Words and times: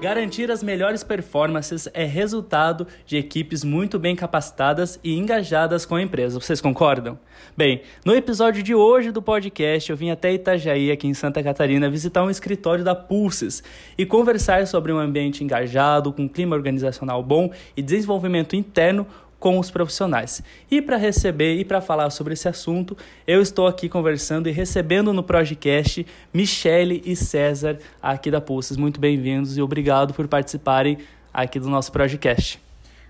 Garantir 0.00 0.48
as 0.48 0.62
melhores 0.62 1.02
performances 1.02 1.88
é 1.92 2.04
resultado 2.04 2.86
de 3.04 3.16
equipes 3.16 3.64
muito 3.64 3.98
bem 3.98 4.14
capacitadas 4.14 4.96
e 5.02 5.18
engajadas 5.18 5.84
com 5.84 5.96
a 5.96 6.02
empresa. 6.02 6.38
Vocês 6.38 6.60
concordam? 6.60 7.18
Bem, 7.56 7.82
no 8.04 8.14
episódio 8.14 8.62
de 8.62 8.76
hoje 8.76 9.10
do 9.10 9.20
podcast, 9.20 9.90
eu 9.90 9.96
vim 9.96 10.10
até 10.10 10.32
Itajaí, 10.32 10.92
aqui 10.92 11.08
em 11.08 11.14
Santa 11.14 11.42
Catarina, 11.42 11.90
visitar 11.90 12.22
um 12.22 12.30
escritório 12.30 12.84
da 12.84 12.94
Pulses 12.94 13.60
e 13.98 14.06
conversar 14.06 14.68
sobre 14.68 14.92
um 14.92 14.98
ambiente 14.98 15.42
engajado, 15.42 16.12
com 16.12 16.28
clima 16.28 16.54
organizacional 16.54 17.20
bom 17.20 17.50
e 17.76 17.82
desenvolvimento 17.82 18.54
interno 18.54 19.04
com 19.38 19.58
os 19.58 19.70
profissionais. 19.70 20.42
E 20.70 20.82
para 20.82 20.96
receber 20.96 21.54
e 21.56 21.64
para 21.64 21.80
falar 21.80 22.10
sobre 22.10 22.32
esse 22.32 22.48
assunto, 22.48 22.96
eu 23.26 23.40
estou 23.40 23.66
aqui 23.66 23.88
conversando 23.88 24.48
e 24.48 24.52
recebendo 24.52 25.12
no 25.12 25.22
podcast 25.22 26.06
Michele 26.32 27.02
e 27.04 27.14
César 27.14 27.78
aqui 28.02 28.30
da 28.30 28.40
Pulses. 28.40 28.76
Muito 28.76 29.00
bem-vindos 29.00 29.56
e 29.56 29.62
obrigado 29.62 30.12
por 30.12 30.26
participarem 30.26 30.98
aqui 31.32 31.60
do 31.60 31.68
nosso 31.68 31.92
podcast. 31.92 32.60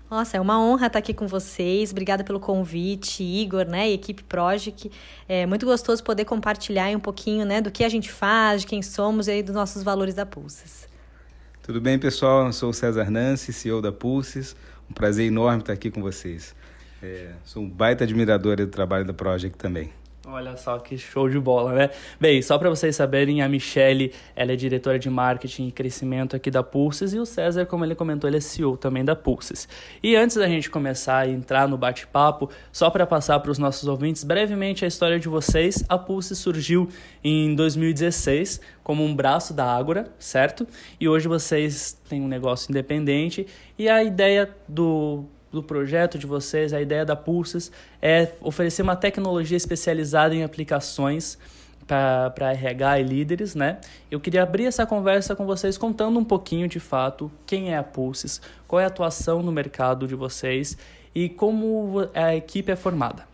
Nossa, 0.09 0.37
é 0.37 0.41
uma 0.41 0.59
honra 0.59 0.87
estar 0.87 0.97
aqui 0.97 1.13
com 1.13 1.27
vocês. 1.27 1.91
Obrigada 1.91 2.23
pelo 2.23 2.39
convite, 2.39 3.23
Igor, 3.23 3.65
né, 3.65 3.89
e 3.89 3.93
equipe 3.93 4.23
Project. 4.23 4.91
É 5.27 5.45
muito 5.45 5.67
gostoso 5.67 6.03
poder 6.03 6.25
compartilhar 6.25 6.89
um 6.95 6.99
pouquinho, 6.99 7.45
né, 7.45 7.61
do 7.61 7.69
que 7.69 7.83
a 7.83 7.89
gente 7.89 8.11
faz, 8.11 8.61
de 8.61 8.67
quem 8.67 8.81
somos 8.81 9.27
e 9.27 9.43
dos 9.43 9.53
nossos 9.53 9.83
valores 9.83 10.15
da 10.15 10.25
Pulses. 10.25 10.87
Tudo 11.61 11.79
bem, 11.79 11.99
pessoal? 11.99 12.47
Eu 12.47 12.53
sou 12.53 12.71
o 12.71 12.73
César 12.73 13.11
Nancy, 13.11 13.53
CEO 13.53 13.83
da 13.83 13.91
Pulses. 13.91 14.55
Um 14.89 14.93
prazer 14.93 15.27
enorme 15.27 15.59
estar 15.59 15.73
aqui 15.73 15.91
com 15.91 16.01
vocês. 16.01 16.55
É, 17.01 17.31
sou 17.45 17.63
um 17.63 17.69
baita 17.69 18.03
admirador 18.03 18.57
do 18.57 18.67
trabalho 18.67 19.05
da 19.05 19.13
Project 19.13 19.57
também. 19.57 19.91
Olha 20.31 20.55
só 20.55 20.77
que 20.77 20.95
show 20.95 21.27
de 21.27 21.39
bola, 21.39 21.73
né? 21.73 21.89
Bem, 22.19 22.39
só 22.39 22.55
para 22.59 22.69
vocês 22.69 22.95
saberem, 22.95 23.41
a 23.41 23.49
Michelle, 23.49 24.13
ela 24.35 24.51
é 24.51 24.55
diretora 24.55 24.99
de 24.99 25.09
marketing 25.09 25.69
e 25.69 25.71
crescimento 25.71 26.35
aqui 26.35 26.51
da 26.51 26.61
Pulses 26.61 27.13
e 27.13 27.19
o 27.19 27.25
César, 27.25 27.65
como 27.65 27.83
ele 27.83 27.95
comentou, 27.95 28.29
ele 28.29 28.37
é 28.37 28.39
CEO 28.39 28.77
também 28.77 29.03
da 29.03 29.15
Pulses. 29.15 29.67
E 30.03 30.15
antes 30.15 30.35
da 30.35 30.47
gente 30.47 30.69
começar 30.69 31.17
a 31.17 31.27
entrar 31.27 31.67
no 31.67 31.77
bate-papo, 31.77 32.47
só 32.71 32.91
para 32.91 33.07
passar 33.07 33.39
para 33.39 33.49
os 33.49 33.57
nossos 33.57 33.87
ouvintes 33.87 34.23
brevemente 34.23 34.85
a 34.85 34.87
história 34.87 35.19
de 35.19 35.27
vocês, 35.27 35.83
a 35.89 35.97
Pulses 35.97 36.37
surgiu 36.37 36.87
em 37.23 37.55
2016 37.55 38.61
como 38.83 39.03
um 39.03 39.15
braço 39.15 39.51
da 39.51 39.65
Ágora, 39.65 40.13
certo? 40.19 40.67
E 40.99 41.09
hoje 41.09 41.27
vocês 41.27 41.99
têm 42.07 42.21
um 42.21 42.27
negócio 42.27 42.69
independente 42.69 43.47
e 43.79 43.89
a 43.89 44.03
ideia 44.03 44.47
do 44.67 45.25
do 45.51 45.63
projeto 45.63 46.17
de 46.17 46.27
vocês, 46.27 46.73
a 46.73 46.81
ideia 46.81 47.05
da 47.05 47.15
Pulses 47.15 47.71
é 48.01 48.31
oferecer 48.41 48.81
uma 48.81 48.95
tecnologia 48.95 49.57
especializada 49.57 50.35
em 50.35 50.43
aplicações 50.43 51.37
para 51.87 52.51
RH 52.51 52.99
e 52.99 53.03
líderes, 53.03 53.55
né? 53.55 53.79
Eu 54.11 54.19
queria 54.19 54.43
abrir 54.43 54.65
essa 54.65 54.85
conversa 54.85 55.35
com 55.35 55.45
vocês 55.47 55.75
contando 55.75 56.19
um 56.19 56.23
pouquinho 56.23 56.67
de 56.67 56.79
fato 56.79 57.31
quem 57.47 57.73
é 57.73 57.77
a 57.77 57.83
Pulses, 57.83 58.39
qual 58.67 58.79
é 58.79 58.83
a 58.83 58.87
atuação 58.87 59.41
no 59.41 59.51
mercado 59.51 60.07
de 60.07 60.13
vocês 60.13 60.77
e 61.15 61.27
como 61.27 62.07
a 62.13 62.35
equipe 62.35 62.71
é 62.71 62.75
formada. 62.75 63.27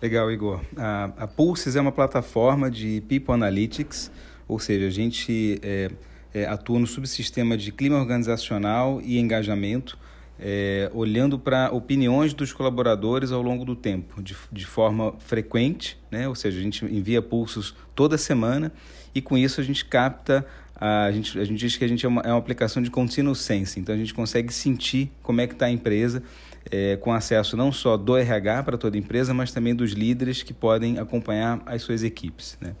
Legal, 0.00 0.30
Igor. 0.30 0.60
A, 0.76 1.10
a 1.16 1.26
Pulses 1.26 1.74
é 1.74 1.80
uma 1.80 1.90
plataforma 1.90 2.70
de 2.70 3.02
People 3.08 3.34
Analytics, 3.34 4.12
ou 4.46 4.60
seja, 4.60 4.86
a 4.86 4.90
gente 4.90 5.58
é, 5.60 5.90
é, 6.32 6.46
atua 6.46 6.78
no 6.78 6.86
subsistema 6.86 7.56
de 7.56 7.72
clima 7.72 7.98
organizacional 7.98 9.00
e 9.02 9.18
engajamento 9.18 9.98
é, 10.46 10.90
olhando 10.92 11.38
para 11.38 11.70
opiniões 11.72 12.34
dos 12.34 12.52
colaboradores 12.52 13.32
ao 13.32 13.40
longo 13.40 13.64
do 13.64 13.74
tempo, 13.74 14.22
de, 14.22 14.36
de 14.52 14.66
forma 14.66 15.14
frequente, 15.18 15.96
né? 16.10 16.28
ou 16.28 16.34
seja, 16.34 16.58
a 16.58 16.62
gente 16.62 16.84
envia 16.84 17.22
pulsos 17.22 17.74
toda 17.94 18.18
semana 18.18 18.70
e 19.14 19.22
com 19.22 19.38
isso 19.38 19.58
a 19.58 19.64
gente 19.64 19.86
capta, 19.86 20.44
a, 20.76 21.04
a, 21.04 21.12
gente, 21.12 21.38
a 21.38 21.44
gente 21.46 21.58
diz 21.58 21.78
que 21.78 21.84
a 21.84 21.88
gente 21.88 22.04
é 22.04 22.08
uma, 22.10 22.20
é 22.20 22.28
uma 22.28 22.38
aplicação 22.38 22.82
de 22.82 22.90
continuous 22.90 23.38
sense, 23.38 23.80
então 23.80 23.94
a 23.94 23.98
gente 23.98 24.12
consegue 24.12 24.52
sentir 24.52 25.10
como 25.22 25.40
é 25.40 25.46
que 25.46 25.54
está 25.54 25.64
a 25.64 25.70
empresa, 25.70 26.22
é, 26.70 26.96
com 26.96 27.10
acesso 27.10 27.56
não 27.56 27.72
só 27.72 27.96
do 27.96 28.14
RH 28.14 28.64
para 28.64 28.76
toda 28.76 28.98
a 28.98 29.00
empresa, 29.00 29.32
mas 29.32 29.50
também 29.50 29.74
dos 29.74 29.92
líderes 29.92 30.42
que 30.42 30.52
podem 30.52 30.98
acompanhar 30.98 31.62
as 31.64 31.80
suas 31.80 32.02
equipes. 32.02 32.58
Né? 32.60 32.74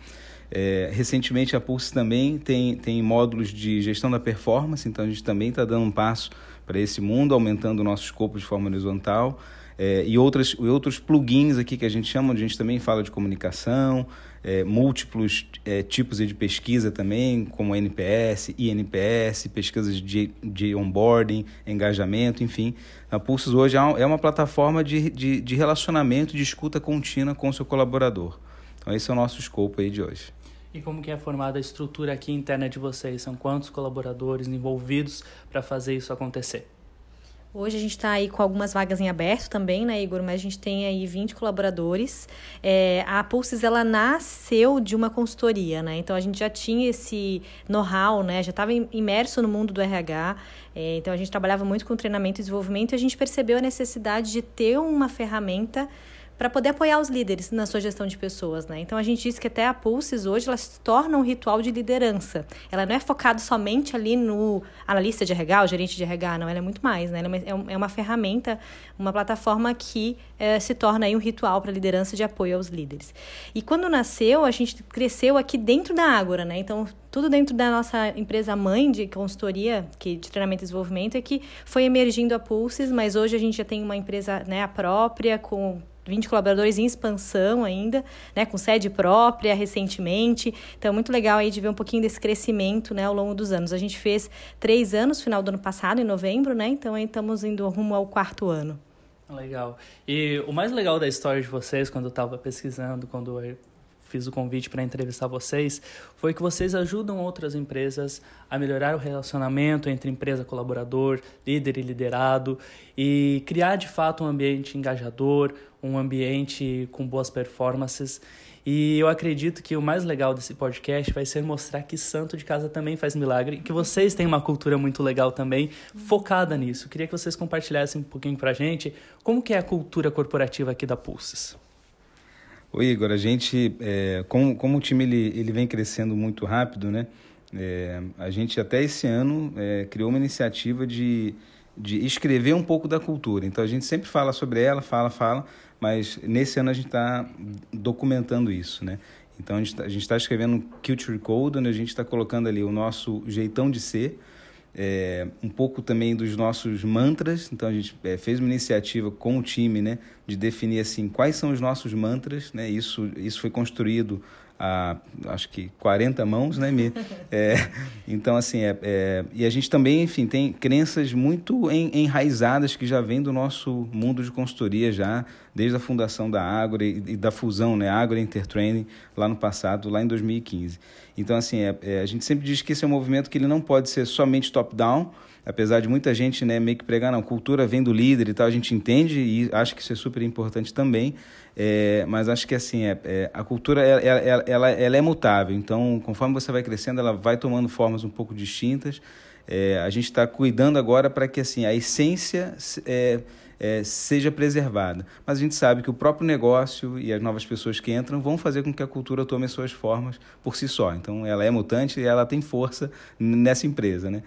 É, 0.50 0.90
recentemente 0.92 1.56
a 1.56 1.60
Pulse 1.60 1.94
também 1.94 2.36
tem, 2.36 2.76
tem 2.76 3.02
módulos 3.02 3.48
de 3.48 3.80
gestão 3.80 4.10
da 4.10 4.20
performance, 4.20 4.86
então 4.86 5.04
a 5.04 5.08
gente 5.08 5.24
também 5.24 5.48
está 5.48 5.64
dando 5.64 5.86
um 5.86 5.90
passo 5.90 6.30
para 6.66 6.78
esse 6.78 7.00
mundo, 7.00 7.34
aumentando 7.34 7.80
o 7.80 7.84
nosso 7.84 8.04
escopo 8.04 8.38
de 8.38 8.44
forma 8.44 8.68
horizontal. 8.68 9.38
É, 9.76 10.04
e, 10.06 10.16
outras, 10.16 10.56
outros 10.58 10.98
plugins 10.98 11.58
aqui 11.58 11.76
que 11.76 11.84
a 11.84 11.88
gente 11.88 12.08
chama, 12.08 12.32
a 12.32 12.36
gente 12.36 12.56
também 12.56 12.78
fala 12.78 13.02
de 13.02 13.10
comunicação, 13.10 14.06
é, 14.42 14.62
múltiplos 14.62 15.46
é, 15.64 15.82
tipos 15.82 16.18
de 16.18 16.34
pesquisa 16.34 16.90
também, 16.90 17.44
como 17.44 17.74
NPS, 17.74 18.54
INPS, 18.56 19.48
pesquisas 19.52 20.00
de, 20.00 20.30
de 20.42 20.74
onboarding, 20.74 21.44
engajamento, 21.66 22.44
enfim. 22.44 22.74
A 23.10 23.18
Pulsos 23.18 23.54
hoje 23.54 23.76
é, 23.76 23.80
é 23.80 24.06
uma 24.06 24.18
plataforma 24.18 24.84
de, 24.84 25.10
de, 25.10 25.40
de 25.40 25.56
relacionamento, 25.56 26.36
de 26.36 26.42
escuta 26.42 26.78
contínua 26.78 27.34
com 27.34 27.48
o 27.48 27.52
seu 27.52 27.64
colaborador. 27.64 28.38
Então 28.78 28.94
esse 28.94 29.10
é 29.10 29.12
o 29.12 29.16
nosso 29.16 29.40
escopo 29.40 29.80
aí 29.80 29.90
de 29.90 30.02
hoje. 30.02 30.33
E 30.74 30.82
como 30.82 31.00
que 31.00 31.08
é 31.08 31.16
formada 31.16 31.56
a 31.56 31.60
estrutura 31.60 32.12
aqui 32.12 32.32
interna 32.32 32.68
de 32.68 32.80
vocês? 32.80 33.22
São 33.22 33.36
quantos 33.36 33.70
colaboradores 33.70 34.48
envolvidos 34.48 35.22
para 35.48 35.62
fazer 35.62 35.94
isso 35.94 36.12
acontecer? 36.12 36.68
Hoje 37.56 37.76
a 37.76 37.80
gente 37.80 37.92
está 37.92 38.10
aí 38.10 38.28
com 38.28 38.42
algumas 38.42 38.72
vagas 38.72 39.00
em 39.00 39.08
aberto 39.08 39.48
também, 39.48 39.86
né, 39.86 40.02
Igor? 40.02 40.20
Mas 40.20 40.40
a 40.40 40.42
gente 40.42 40.58
tem 40.58 40.84
aí 40.84 41.06
20 41.06 41.36
colaboradores. 41.36 42.28
É, 42.60 43.04
a 43.06 43.22
Pulses, 43.22 43.62
ela 43.62 43.84
nasceu 43.84 44.80
de 44.80 44.96
uma 44.96 45.08
consultoria, 45.08 45.80
né? 45.80 45.96
Então 45.96 46.16
a 46.16 46.20
gente 46.20 46.36
já 46.36 46.50
tinha 46.50 46.90
esse 46.90 47.40
know-how, 47.68 48.24
né? 48.24 48.42
Já 48.42 48.50
estava 48.50 48.72
imerso 48.72 49.40
no 49.40 49.46
mundo 49.46 49.72
do 49.72 49.80
RH. 49.80 50.34
É, 50.74 50.96
então 50.96 51.14
a 51.14 51.16
gente 51.16 51.30
trabalhava 51.30 51.64
muito 51.64 51.86
com 51.86 51.94
treinamento 51.94 52.40
e 52.40 52.42
desenvolvimento 52.42 52.90
e 52.90 52.96
a 52.96 52.98
gente 52.98 53.16
percebeu 53.16 53.58
a 53.58 53.60
necessidade 53.60 54.32
de 54.32 54.42
ter 54.42 54.76
uma 54.76 55.08
ferramenta 55.08 55.88
para 56.36 56.50
poder 56.50 56.70
apoiar 56.70 56.98
os 56.98 57.08
líderes 57.08 57.50
na 57.50 57.66
sua 57.66 57.80
gestão 57.80 58.06
de 58.06 58.18
pessoas, 58.18 58.66
né? 58.66 58.80
Então 58.80 58.98
a 58.98 59.02
gente 59.02 59.22
diz 59.22 59.38
que 59.38 59.46
até 59.46 59.66
a 59.66 59.74
Pulses 59.74 60.26
hoje 60.26 60.48
ela 60.48 60.56
se 60.56 60.80
torna 60.80 61.16
um 61.16 61.22
ritual 61.22 61.62
de 61.62 61.70
liderança. 61.70 62.46
Ela 62.70 62.84
não 62.84 62.94
é 62.94 63.00
focada 63.00 63.38
somente 63.38 63.94
ali 63.94 64.16
no 64.16 64.62
analista 64.86 65.24
de 65.24 65.32
RH, 65.32 65.64
o 65.64 65.66
gerente 65.66 65.96
de 65.96 66.02
RH, 66.02 66.38
não, 66.38 66.48
ela 66.48 66.58
é 66.58 66.62
muito 66.62 66.80
mais, 66.82 67.10
né? 67.10 67.20
Ela 67.20 67.36
é 67.36 67.54
uma, 67.54 67.72
é 67.72 67.76
uma 67.76 67.88
ferramenta, 67.88 68.58
uma 68.98 69.12
plataforma 69.12 69.72
que 69.74 70.16
é, 70.38 70.58
se 70.58 70.74
torna 70.74 71.06
aí 71.06 71.14
um 71.14 71.20
ritual 71.20 71.60
para 71.60 71.70
liderança 71.70 72.16
de 72.16 72.22
apoio 72.22 72.56
aos 72.56 72.68
líderes. 72.68 73.14
E 73.54 73.62
quando 73.62 73.88
nasceu, 73.88 74.44
a 74.44 74.50
gente 74.50 74.82
cresceu 74.82 75.36
aqui 75.36 75.56
dentro 75.56 75.94
da 75.94 76.04
Ágora, 76.04 76.44
né? 76.44 76.58
Então 76.58 76.86
tudo 77.14 77.28
dentro 77.28 77.54
da 77.54 77.70
nossa 77.70 78.08
empresa 78.08 78.56
mãe 78.56 78.90
de 78.90 79.06
consultoria, 79.06 79.86
que 80.00 80.16
de 80.16 80.28
treinamento 80.32 80.64
e 80.64 80.66
desenvolvimento, 80.66 81.14
é 81.14 81.22
que 81.22 81.42
foi 81.64 81.84
emergindo 81.84 82.34
a 82.34 82.40
Pulses, 82.40 82.90
mas 82.90 83.14
hoje 83.14 83.36
a 83.36 83.38
gente 83.38 83.56
já 83.56 83.64
tem 83.64 83.84
uma 83.84 83.94
empresa 83.94 84.42
né, 84.48 84.66
própria 84.66 85.38
com 85.38 85.80
20 86.06 86.28
colaboradores 86.28 86.78
em 86.78 86.84
expansão 86.84 87.64
ainda, 87.64 88.04
né, 88.34 88.44
com 88.44 88.58
sede 88.58 88.90
própria 88.90 89.54
recentemente. 89.54 90.54
Então, 90.78 90.90
é 90.90 90.92
muito 90.92 91.10
legal 91.10 91.38
aí 91.38 91.50
de 91.50 91.60
ver 91.60 91.68
um 91.68 91.74
pouquinho 91.74 92.02
desse 92.02 92.20
crescimento, 92.20 92.94
né, 92.94 93.04
ao 93.04 93.14
longo 93.14 93.34
dos 93.34 93.52
anos. 93.52 93.72
A 93.72 93.78
gente 93.78 93.98
fez 93.98 94.30
três 94.60 94.94
anos, 94.94 95.20
final 95.20 95.42
do 95.42 95.48
ano 95.48 95.58
passado, 95.58 96.00
em 96.00 96.04
novembro, 96.04 96.54
né, 96.54 96.68
então 96.68 96.94
aí 96.94 97.04
estamos 97.04 97.44
indo 97.44 97.68
rumo 97.68 97.94
ao 97.94 98.06
quarto 98.06 98.48
ano. 98.48 98.78
Legal. 99.28 99.78
E 100.06 100.42
o 100.46 100.52
mais 100.52 100.70
legal 100.70 100.98
da 100.98 101.08
história 101.08 101.40
de 101.40 101.48
vocês, 101.48 101.88
quando 101.88 102.04
eu 102.04 102.10
estava 102.10 102.36
pesquisando, 102.36 103.06
quando 103.06 103.38
fiz 104.14 104.28
o 104.28 104.30
convite 104.30 104.70
para 104.70 104.80
entrevistar 104.80 105.26
vocês, 105.26 105.82
foi 106.14 106.32
que 106.32 106.40
vocês 106.40 106.72
ajudam 106.72 107.18
outras 107.18 107.56
empresas 107.56 108.22
a 108.48 108.56
melhorar 108.56 108.94
o 108.94 108.98
relacionamento 108.98 109.88
entre 109.88 110.08
empresa 110.08 110.44
colaborador, 110.44 111.20
líder 111.44 111.78
e 111.78 111.82
liderado 111.82 112.56
e 112.96 113.42
criar 113.44 113.74
de 113.74 113.88
fato 113.88 114.22
um 114.22 114.28
ambiente 114.28 114.78
engajador, 114.78 115.52
um 115.82 115.98
ambiente 115.98 116.88
com 116.92 117.04
boas 117.04 117.28
performances. 117.28 118.20
E 118.64 119.00
eu 119.00 119.08
acredito 119.08 119.64
que 119.64 119.76
o 119.76 119.82
mais 119.82 120.04
legal 120.04 120.32
desse 120.32 120.54
podcast 120.54 121.12
vai 121.12 121.26
ser 121.26 121.42
mostrar 121.42 121.82
que 121.82 121.98
santo 121.98 122.36
de 122.36 122.44
casa 122.44 122.68
também 122.68 122.96
faz 122.96 123.16
milagre, 123.16 123.58
que 123.58 123.72
vocês 123.72 124.14
têm 124.14 124.26
uma 124.26 124.40
cultura 124.40 124.78
muito 124.78 125.02
legal 125.02 125.32
também 125.32 125.70
focada 126.06 126.56
nisso. 126.56 126.88
Queria 126.88 127.08
que 127.08 127.12
vocês 127.12 127.34
compartilhassem 127.34 128.00
um 128.00 128.04
pouquinho 128.04 128.36
pra 128.36 128.52
gente 128.52 128.94
como 129.24 129.42
que 129.42 129.52
é 129.52 129.58
a 129.58 129.62
cultura 129.62 130.08
corporativa 130.08 130.70
aqui 130.70 130.86
da 130.86 130.96
Pulses. 130.96 131.63
Oi, 132.76 132.86
Igor, 132.86 133.12
a 133.12 133.16
gente, 133.16 133.76
é, 133.78 134.24
como, 134.26 134.56
como 134.56 134.78
o 134.78 134.80
time 134.80 135.04
ele, 135.04 135.32
ele 135.38 135.52
vem 135.52 135.64
crescendo 135.64 136.16
muito 136.16 136.44
rápido, 136.44 136.90
né? 136.90 137.06
É, 137.54 138.02
a 138.18 138.30
gente 138.30 138.60
até 138.60 138.82
esse 138.82 139.06
ano 139.06 139.54
é, 139.56 139.86
criou 139.88 140.08
uma 140.08 140.18
iniciativa 140.18 140.84
de, 140.84 141.36
de 141.78 142.04
escrever 142.04 142.52
um 142.52 142.64
pouco 142.64 142.88
da 142.88 142.98
cultura. 142.98 143.46
Então 143.46 143.62
a 143.62 143.66
gente 143.68 143.84
sempre 143.84 144.08
fala 144.08 144.32
sobre 144.32 144.60
ela, 144.60 144.82
fala, 144.82 145.08
fala, 145.08 145.46
mas 145.78 146.18
nesse 146.24 146.58
ano 146.58 146.70
a 146.70 146.72
gente 146.72 146.86
está 146.86 147.24
documentando 147.72 148.50
isso, 148.50 148.84
né? 148.84 148.98
Então 149.38 149.54
a 149.54 149.60
gente 149.60 149.98
está 149.98 150.08
tá 150.08 150.16
escrevendo 150.16 150.56
um 150.56 150.60
Culture 150.84 151.16
Code, 151.20 151.58
onde 151.58 151.68
a 151.68 151.72
gente 151.72 151.90
está 151.90 152.04
colocando 152.04 152.48
ali 152.48 152.64
o 152.64 152.72
nosso 152.72 153.22
jeitão 153.28 153.70
de 153.70 153.78
ser, 153.78 154.18
é, 154.74 155.28
um 155.42 155.48
pouco 155.48 155.80
também 155.80 156.16
dos 156.16 156.36
nossos 156.36 156.82
mantras. 156.82 157.50
Então 157.52 157.68
a 157.68 157.72
gente 157.72 157.96
é, 158.02 158.16
fez 158.16 158.40
uma 158.40 158.48
iniciativa 158.48 159.10
com 159.10 159.38
o 159.38 159.42
time, 159.42 159.80
né, 159.80 159.98
de 160.26 160.36
definir 160.36 160.80
assim 160.80 161.08
quais 161.08 161.36
são 161.36 161.52
os 161.52 161.60
nossos 161.60 161.92
mantras, 161.92 162.52
né? 162.52 162.68
Isso 162.68 163.10
isso 163.16 163.40
foi 163.40 163.50
construído 163.50 164.22
a 164.64 164.96
acho 165.26 165.48
que 165.50 165.70
40 165.78 166.24
mãos, 166.24 166.56
né? 166.58 166.72
É, 167.30 167.54
então, 168.08 168.36
assim, 168.36 168.60
é, 168.60 168.76
é, 168.82 169.24
e 169.32 169.44
a 169.44 169.50
gente 169.50 169.68
também, 169.68 170.02
enfim, 170.02 170.26
tem 170.26 170.52
crenças 170.52 171.12
muito 171.12 171.70
enraizadas 171.70 172.76
que 172.76 172.86
já 172.86 173.00
vêm 173.00 173.22
do 173.22 173.32
nosso 173.32 173.88
mundo 173.92 174.22
de 174.22 174.30
consultoria 174.30 174.90
já, 174.90 175.24
desde 175.54 175.76
a 175.76 175.80
fundação 175.80 176.30
da 176.30 176.42
Ágora 176.42 176.84
e, 176.84 177.02
e 177.06 177.16
da 177.16 177.30
fusão, 177.30 177.76
né? 177.76 177.88
Ágora 177.88 178.20
Intertraining, 178.20 178.86
lá 179.16 179.28
no 179.28 179.36
passado, 179.36 179.90
lá 179.90 180.02
em 180.02 180.06
2015. 180.06 180.78
Então, 181.16 181.36
assim, 181.36 181.58
é, 181.58 181.76
é, 181.82 182.00
a 182.00 182.06
gente 182.06 182.24
sempre 182.24 182.46
diz 182.46 182.62
que 182.62 182.72
esse 182.72 182.84
é 182.84 182.86
um 182.86 182.90
movimento 182.90 183.28
que 183.28 183.38
ele 183.38 183.46
não 183.46 183.60
pode 183.60 183.90
ser 183.90 184.06
somente 184.06 184.50
top-down, 184.50 185.12
apesar 185.44 185.80
de 185.80 185.88
muita 185.88 186.14
gente 186.14 186.44
né, 186.44 186.58
meio 186.58 186.76
que 186.76 186.84
pregar, 186.84 187.12
não, 187.12 187.22
cultura 187.22 187.66
vem 187.66 187.82
do 187.82 187.92
líder 187.92 188.28
e 188.28 188.34
tal, 188.34 188.46
a 188.46 188.50
gente 188.50 188.74
entende 188.74 189.20
e 189.20 189.50
acho 189.52 189.74
que 189.74 189.82
isso 189.82 189.92
é 189.92 189.96
super 189.96 190.22
importante 190.22 190.72
também, 190.72 191.14
é, 191.56 192.04
mas 192.08 192.28
acho 192.28 192.46
que 192.46 192.54
assim, 192.54 192.84
é, 192.84 192.98
é 193.04 193.30
a 193.32 193.44
cultura 193.44 193.82
ela, 193.82 194.00
ela, 194.00 194.44
ela, 194.46 194.70
ela, 194.70 194.96
é 194.96 195.00
mutável, 195.00 195.54
então 195.54 196.00
conforme 196.04 196.34
você 196.34 196.50
vai 196.50 196.62
crescendo, 196.62 197.00
ela 197.00 197.12
vai 197.12 197.36
tomando 197.36 197.68
formas 197.68 198.04
um 198.04 198.10
pouco 198.10 198.34
distintas. 198.34 199.00
É, 199.46 199.78
a 199.80 199.90
gente 199.90 200.04
está 200.04 200.26
cuidando 200.26 200.78
agora 200.78 201.10
para 201.10 201.28
que 201.28 201.38
assim, 201.38 201.66
a 201.66 201.74
essência 201.74 202.54
é, 202.86 203.20
é, 203.58 203.84
seja 203.84 204.30
preservada. 204.30 205.06
Mas 205.26 205.38
a 205.38 205.40
gente 205.40 205.54
sabe 205.54 205.82
que 205.82 205.90
o 205.90 205.94
próprio 205.94 206.26
negócio 206.26 206.98
e 206.98 207.12
as 207.12 207.22
novas 207.22 207.44
pessoas 207.44 207.80
que 207.80 207.92
entram 207.92 208.20
vão 208.20 208.36
fazer 208.38 208.62
com 208.62 208.72
que 208.72 208.82
a 208.82 208.86
cultura 208.86 209.24
tome 209.24 209.46
suas 209.48 209.72
formas 209.72 210.18
por 210.42 210.56
si 210.56 210.68
só. 210.68 210.94
Então 210.94 211.26
ela 211.26 211.44
é 211.44 211.50
mutante 211.50 212.00
e 212.00 212.04
ela 212.04 212.26
tem 212.26 212.40
força 212.40 212.90
nessa 213.18 213.66
empresa. 213.66 214.10
Né? 214.10 214.22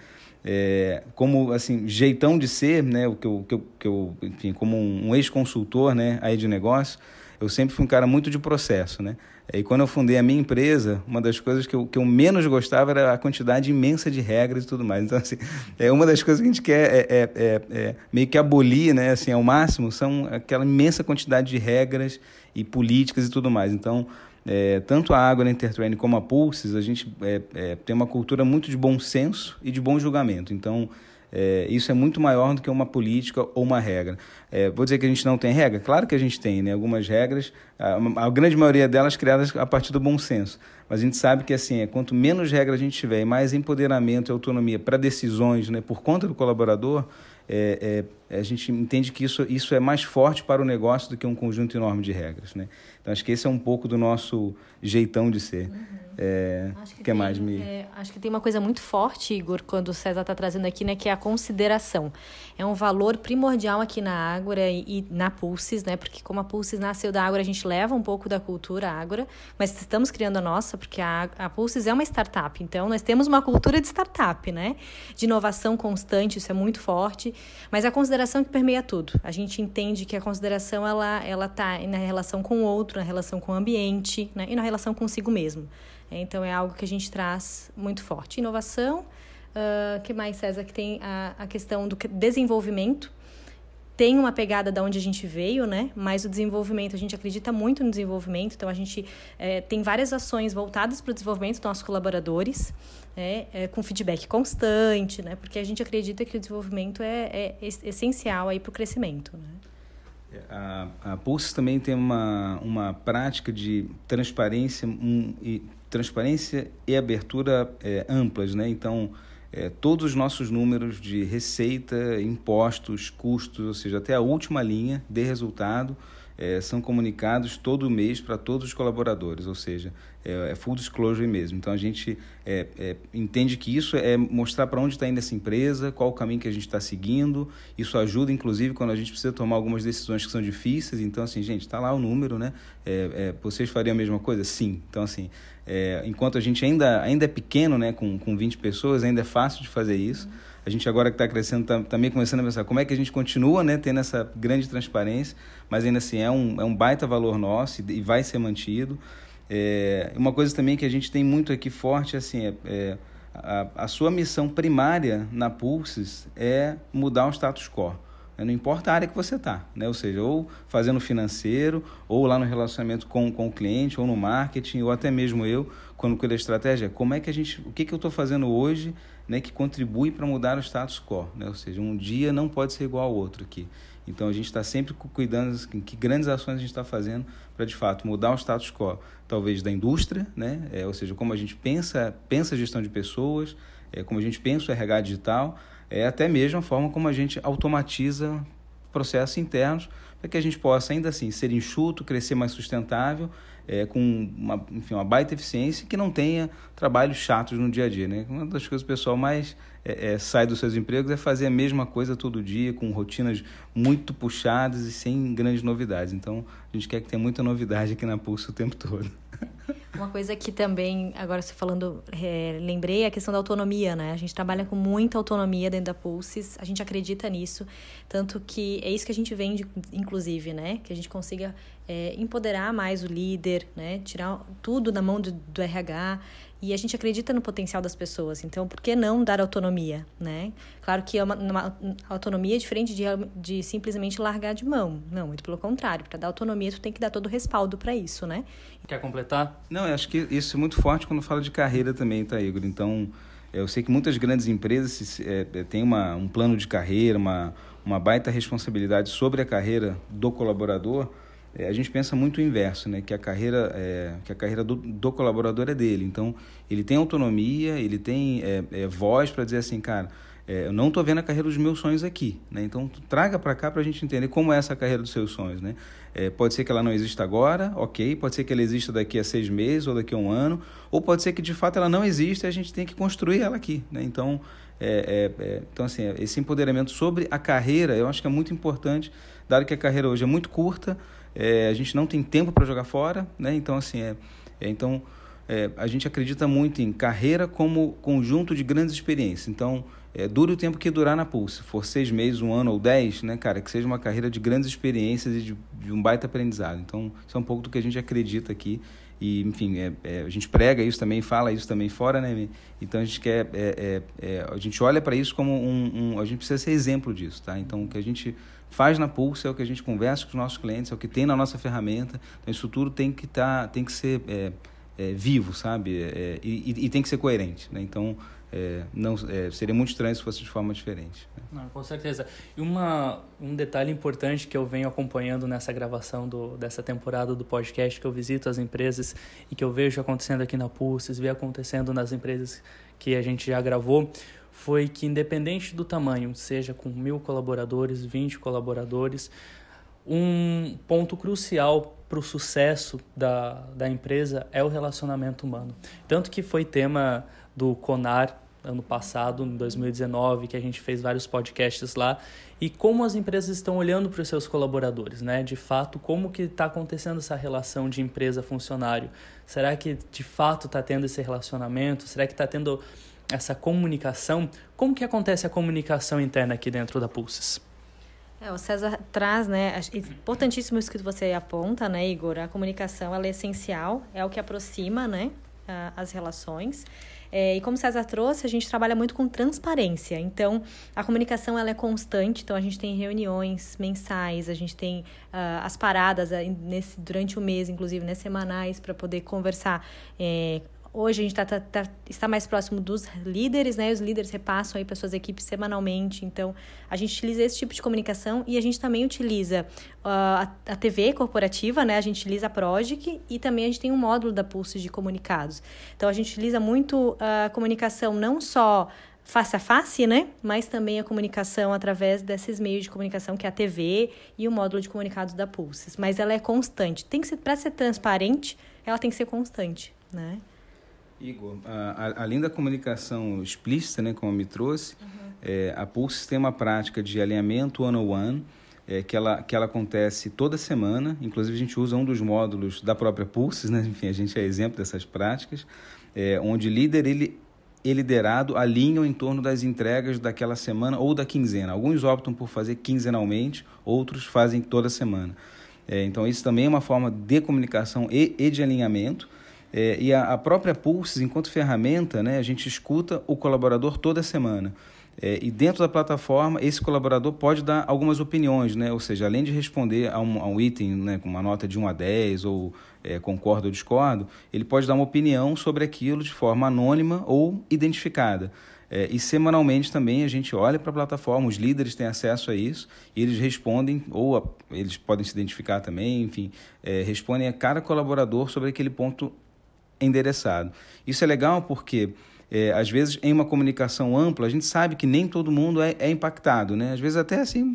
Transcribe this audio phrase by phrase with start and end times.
[0.50, 4.54] É, como assim jeitão de ser, né, o que eu, que eu, que eu enfim,
[4.54, 6.98] como um, um ex-consultor, né, aí de negócio,
[7.38, 9.18] eu sempre fui um cara muito de processo, né?
[9.54, 12.46] E quando eu fundei a minha empresa, uma das coisas que eu, que eu menos
[12.48, 15.04] gostava era a quantidade imensa de regras e tudo mais.
[15.04, 15.38] Então, assim,
[15.78, 18.94] é uma das coisas que a gente quer é, é, é, é meio que abolir,
[18.94, 22.20] né, assim, ao máximo, são aquela imensa quantidade de regras
[22.54, 23.72] e políticas e tudo mais.
[23.74, 24.08] Então,
[24.48, 28.46] é, tanto a Água Entertrain como a Pulses, a gente é, é, tem uma cultura
[28.46, 30.54] muito de bom senso e de bom julgamento.
[30.54, 30.90] Então,
[31.30, 34.18] é, isso é muito maior do que uma política ou uma regra.
[34.50, 35.80] É, vou dizer que a gente não tem regra?
[35.80, 36.72] Claro que a gente tem, né?
[36.72, 40.58] Algumas regras, a, a, grande maioria delas criadas a partir do bom senso.
[40.88, 43.54] Mas a gente sabe que assim, é, quanto menos regras a gente tiver e mais
[43.54, 47.04] empoderamento e autonomia para decisões né, por conta do colaborador,
[47.50, 51.26] é, a gente entende que isso, isso é mais forte para o negócio do que
[51.26, 52.56] um conjunto enorme de regras.
[52.56, 52.68] Né?
[53.02, 55.70] Então, acho que esse é um pouco do nosso jeitão de ser.
[55.70, 56.08] Uhum.
[56.20, 57.62] É, acho que, que tem, mais me...
[57.62, 60.84] É, acho que tem uma coisa muito forte, Igor, quando o César está trazendo aqui,
[60.84, 62.12] né, que é a consideração.
[62.58, 65.96] É um valor primordial aqui na Ágora e, e, na Pulses, né?
[65.96, 69.28] Porque como a Pulses nasceu da Ágora, a gente leva um pouco da cultura Ágora,
[69.60, 72.64] mas estamos criando a nossa, porque a, a Pulses é uma startup.
[72.64, 74.76] Então, nós temos uma cultura de startup, né?
[75.14, 77.32] De inovação constante, isso é muito forte.
[77.72, 79.20] Mas a consideração que permeia tudo.
[79.24, 83.06] A gente entende que a consideração, ela, ela tá na relação com o outro, na
[83.06, 84.46] relação com o ambiente, né?
[84.50, 85.68] E na relação consigo mesmo.
[86.10, 88.40] Então é algo que a gente traz muito forte.
[88.40, 90.64] Inovação, uh, que mais, César?
[90.64, 93.12] Que tem a, a questão do desenvolvimento.
[93.98, 95.90] Tem uma pegada da onde a gente veio, né?
[95.96, 99.04] Mas o desenvolvimento, a gente acredita muito no desenvolvimento, então a gente
[99.40, 102.72] é, tem várias ações voltadas para o desenvolvimento dos nossos colaboradores,
[103.16, 103.48] né?
[103.52, 105.36] É, com feedback constante, né?
[105.36, 109.50] Porque a gente acredita que o desenvolvimento é, é essencial aí para o crescimento, né?
[110.50, 117.72] A, a Pulse também tem uma, uma prática de transparência um, e transparência e abertura
[117.82, 118.70] é, amplas, né?
[118.70, 119.12] Então,
[119.52, 125.04] é, todos os nossos números de receita, impostos, custos, ou seja, até a última linha
[125.10, 125.96] de resultado,
[126.38, 129.92] é, são comunicados todo mês para todos os colaboradores, ou seja,
[130.24, 131.58] é, é full disclosure mesmo.
[131.58, 135.34] Então a gente é, é, entende que isso é mostrar para onde está indo essa
[135.34, 137.50] empresa, qual o caminho que a gente está seguindo.
[137.78, 141.02] Isso ajuda, inclusive, quando a gente precisa tomar algumas decisões que são difíceis.
[141.02, 142.54] Então, assim, gente, está lá o número, né?
[142.86, 144.44] É, vocês fariam a mesma coisa?
[144.44, 144.82] Sim.
[144.90, 145.30] Então, assim,
[146.06, 149.62] enquanto a gente ainda, ainda é pequeno, né, com, com 20 pessoas, ainda é fácil
[149.62, 150.28] de fazer isso.
[150.28, 152.94] Uhum a gente agora que está crescendo está também começando a pensar como é que
[152.94, 155.38] a gente continua né, tendo essa grande transparência,
[155.70, 159.00] mas ainda assim é um, é um baita valor nosso e, e vai ser mantido.
[159.50, 162.98] É, uma coisa também que a gente tem muito aqui forte assim, é, é
[163.34, 167.96] a, a sua missão primária na Pulses é mudar o status quo.
[168.38, 168.46] Né?
[168.46, 169.88] Não importa a área que você está, né?
[169.88, 174.16] ou seja, ou fazendo financeiro, ou lá no relacionamento com, com o cliente, ou no
[174.16, 177.72] marketing, ou até mesmo eu, quando cuido da estratégia, como é que a gente, o
[177.72, 178.94] que, que eu estou fazendo hoje
[179.28, 181.28] né, que contribui para mudar o status quo.
[181.36, 181.48] Né?
[181.48, 183.68] Ou seja, um dia não pode ser igual ao outro aqui.
[184.08, 187.26] Então a gente está sempre cuidando assim, que grandes ações a gente está fazendo
[187.58, 190.70] para de fato mudar o status quo, talvez da indústria, né?
[190.72, 193.58] É, ou seja, como a gente pensa, pensa a gestão de pessoas,
[193.92, 197.14] é, como a gente pensa o RH digital, é até mesmo a forma como a
[197.14, 198.44] gente automatiza
[198.92, 199.90] processos internos
[200.20, 203.30] para que a gente possa ainda assim ser enxuto, crescer mais sustentável
[203.68, 204.00] é, com
[204.38, 208.08] uma, enfim, uma baita eficiência que não tenha trabalhos chatos no dia a dia.
[208.08, 208.26] Né?
[208.30, 211.46] Uma das coisas que o pessoal mais é, é, sai dos seus empregos é fazer
[211.46, 213.44] a mesma coisa todo dia, com rotinas
[213.76, 216.14] muito puxadas e sem grandes novidades.
[216.14, 219.12] Então, a gente quer que tenha muita novidade aqui na Pulso o tempo todo.
[219.96, 224.12] Uma coisa que também, agora você falando, é, lembrei a questão da autonomia, né?
[224.12, 227.66] A gente trabalha com muita autonomia dentro da Pulses, a gente acredita nisso,
[228.08, 230.80] tanto que é isso que a gente vende, inclusive, né?
[230.84, 231.56] Que a gente consiga
[231.88, 234.00] é, empoderar mais o líder, né?
[234.00, 236.20] Tirar tudo da mão do, do RH
[236.62, 240.52] E a gente acredita no potencial das pessoas, então por que não dar autonomia, né?
[240.82, 241.78] Claro que é uma, uma
[242.10, 243.04] autonomia é diferente de,
[243.36, 245.02] de simplesmente largar de mão.
[245.12, 246.04] Não, muito pelo contrário.
[246.10, 248.44] Para dar autonomia, tu tem que dar todo o respaldo para isso, né?
[248.88, 249.62] Quer completar?
[249.70, 252.66] Não, eu acho que isso é muito forte quando fala de carreira também, tá, Igor?
[252.66, 253.08] Então,
[253.54, 257.54] eu sei que muitas grandes empresas é, têm uma, um plano de carreira, uma,
[257.86, 261.10] uma baita responsabilidade sobre a carreira do colaborador,
[261.66, 263.02] a gente pensa muito o inverso, né?
[263.02, 266.06] que a carreira, é, que a carreira do, do, colaborador é dele.
[266.06, 266.36] Então,
[266.70, 270.10] ele tem autonomia, ele tem é, é voz para dizer assim, cara,
[270.48, 272.40] é, eu não estou vendo a carreira dos meus sonhos aqui.
[272.50, 272.64] Né?
[272.64, 275.60] Então, traga para cá para a gente entender como é essa carreira dos seus sonhos.
[275.62, 275.76] Né?
[276.16, 278.16] É, pode ser que ela não exista agora, ok.
[278.16, 280.62] Pode ser que ela exista daqui a seis meses ou daqui a um ano.
[280.90, 283.42] Ou pode ser que, de fato, ela não exista e a gente tem que construir
[283.42, 283.84] ela aqui.
[283.92, 284.02] Né?
[284.04, 284.40] Então,
[284.80, 288.54] é, é, é, então, assim, esse empoderamento sobre a carreira, eu acho que é muito
[288.54, 289.12] importante,
[289.50, 290.98] dado que a carreira hoje é muito curta,
[291.40, 293.54] é, a gente não tem tempo para jogar fora, né?
[293.54, 294.16] Então, assim, é,
[294.60, 295.04] é então
[295.48, 299.48] é, a gente acredita muito em carreira como conjunto de grandes experiências.
[299.48, 301.58] Então, é, dure o tempo que durar na Pulse.
[301.58, 304.40] Se for seis meses, um ano ou dez, né, cara, que seja uma carreira de
[304.40, 306.80] grandes experiências e de, de um baita aprendizado.
[306.80, 308.82] Então, isso é um pouco do que a gente acredita aqui.
[309.20, 312.48] E, enfim, é, é, a gente prega isso também, fala isso também fora, né?
[312.82, 313.48] Então, a gente quer...
[313.54, 316.20] É, é, é a gente olha para isso como um, um...
[316.20, 317.58] A gente precisa ser exemplo disso, tá?
[317.60, 318.36] Então, o que a gente
[318.70, 320.98] faz na Pulse é o que a gente conversa com os nossos clientes, é o
[320.98, 322.20] que tem na nossa ferramenta.
[322.42, 324.22] Então, isso tudo tem que, tá, tem que ser
[325.16, 325.92] vivo, sabe?
[326.44, 327.82] E, e, e, tem que ser coerente, né?
[327.82, 328.18] Então...
[328.52, 331.28] É, não, é, seria muito estranho se fosse de forma diferente.
[331.36, 331.44] Né?
[331.52, 332.26] Não, com certeza.
[332.56, 337.44] E uma, um detalhe importante que eu venho acompanhando nessa gravação do, dessa temporada do
[337.44, 339.16] podcast, que eu visito as empresas
[339.52, 342.64] e que eu vejo acontecendo aqui na Pulses, vi acontecendo nas empresas
[342.98, 344.10] que a gente já gravou,
[344.52, 349.30] foi que independente do tamanho, seja com mil colaboradores, 20 colaboradores,
[350.06, 355.76] um ponto crucial para o sucesso da, da empresa é o relacionamento humano.
[356.08, 357.26] Tanto que foi tema
[357.58, 362.20] do CONAR ano passado, em 2019, que a gente fez vários podcasts lá,
[362.60, 365.42] e como as empresas estão olhando para os seus colaboradores, né?
[365.42, 369.10] De fato, como que está acontecendo essa relação de empresa-funcionário?
[369.46, 372.08] Será que de fato está tendo esse relacionamento?
[372.08, 372.82] Será que está tendo
[373.32, 374.50] essa comunicação?
[374.76, 377.62] Como que acontece a comunicação interna aqui dentro da Pulses?
[378.42, 383.26] É, o César traz, né, importantíssimo isso que você aponta, né, Igor, a comunicação, ela
[383.26, 385.32] é essencial, é o que aproxima, né,
[385.96, 386.86] as relações.
[387.32, 390.20] É, e como o César trouxe, a gente trabalha muito com transparência.
[390.20, 390.62] Então,
[390.96, 392.44] a comunicação ela é constante.
[392.44, 395.02] Então, a gente tem reuniões mensais, a gente tem
[395.34, 399.86] uh, as paradas uh, nesse, durante o mês, inclusive, né, semanais, para poder conversar
[400.20, 400.62] é,
[400.94, 403.92] Hoje a gente tá, tá, tá, está mais próximo dos líderes, né?
[403.92, 406.26] Os líderes repassam aí para suas equipes semanalmente.
[406.26, 406.56] Então,
[406.90, 409.66] a gente utiliza esse tipo de comunicação e a gente também utiliza
[410.04, 411.98] uh, a, a, TV corporativa, né?
[411.98, 414.90] A gente utiliza a Progic e também a gente tem um módulo da Pulse de
[414.90, 415.62] comunicados.
[415.96, 418.90] Então, a gente utiliza muito a comunicação não só
[419.28, 420.28] face a face, né?
[420.42, 424.52] Mas também a comunicação através desses meios de comunicação que é a TV e o
[424.52, 425.98] módulo de comunicados da Pulses.
[425.98, 427.04] Mas ela é constante.
[427.04, 430.40] Tem que ser para ser transparente, ela tem que ser constante, né?
[431.20, 435.08] Igor, a, a, além da comunicação explícita, né, como me trouxe, uhum.
[435.42, 438.44] é, a Pulse tem uma prática de alinhamento one-on-one,
[438.88, 441.18] é, que, ela, que ela acontece toda semana.
[441.22, 443.82] Inclusive, a gente usa um dos módulos da própria Pulse, né?
[443.90, 445.68] enfim, a gente é exemplo dessas práticas,
[446.16, 447.38] é, onde líder ele,
[447.84, 451.74] e liderado alinham em torno das entregas daquela semana ou da quinzena.
[451.74, 455.36] Alguns optam por fazer quinzenalmente, outros fazem toda semana.
[455.88, 459.30] É, então, isso também é uma forma de comunicação e, e de alinhamento.
[459.72, 464.24] É, e a, a, própria Pulses, enquanto ferramenta, né, a gente escuta o colaborador toda
[464.24, 464.74] semana.
[465.20, 468.92] É, e dentro da plataforma, esse colaborador pode dar algumas opiniões, né?
[468.92, 471.80] ou seja, além de responder a um, a um item né, com uma nota de
[471.80, 472.72] 1 a 10, ou
[473.04, 477.64] é, concordo ou discordo, ele pode dar uma opinião sobre aquilo de forma anônima ou
[477.70, 478.52] identificada.
[478.90, 482.56] É, e semanalmente também a gente olha para a plataforma, os líderes têm acesso a
[482.56, 486.52] isso e eles respondem, ou a, eles podem se identificar também, enfim,
[486.84, 489.34] é, respondem a cada colaborador sobre aquele ponto
[490.00, 490.72] endereçado.
[491.06, 492.10] Isso é legal porque,
[492.52, 495.96] é, às vezes, em uma comunicação ampla, a gente sabe que nem todo mundo é,
[496.00, 496.94] é impactado, né?
[496.94, 497.74] Às vezes até assim,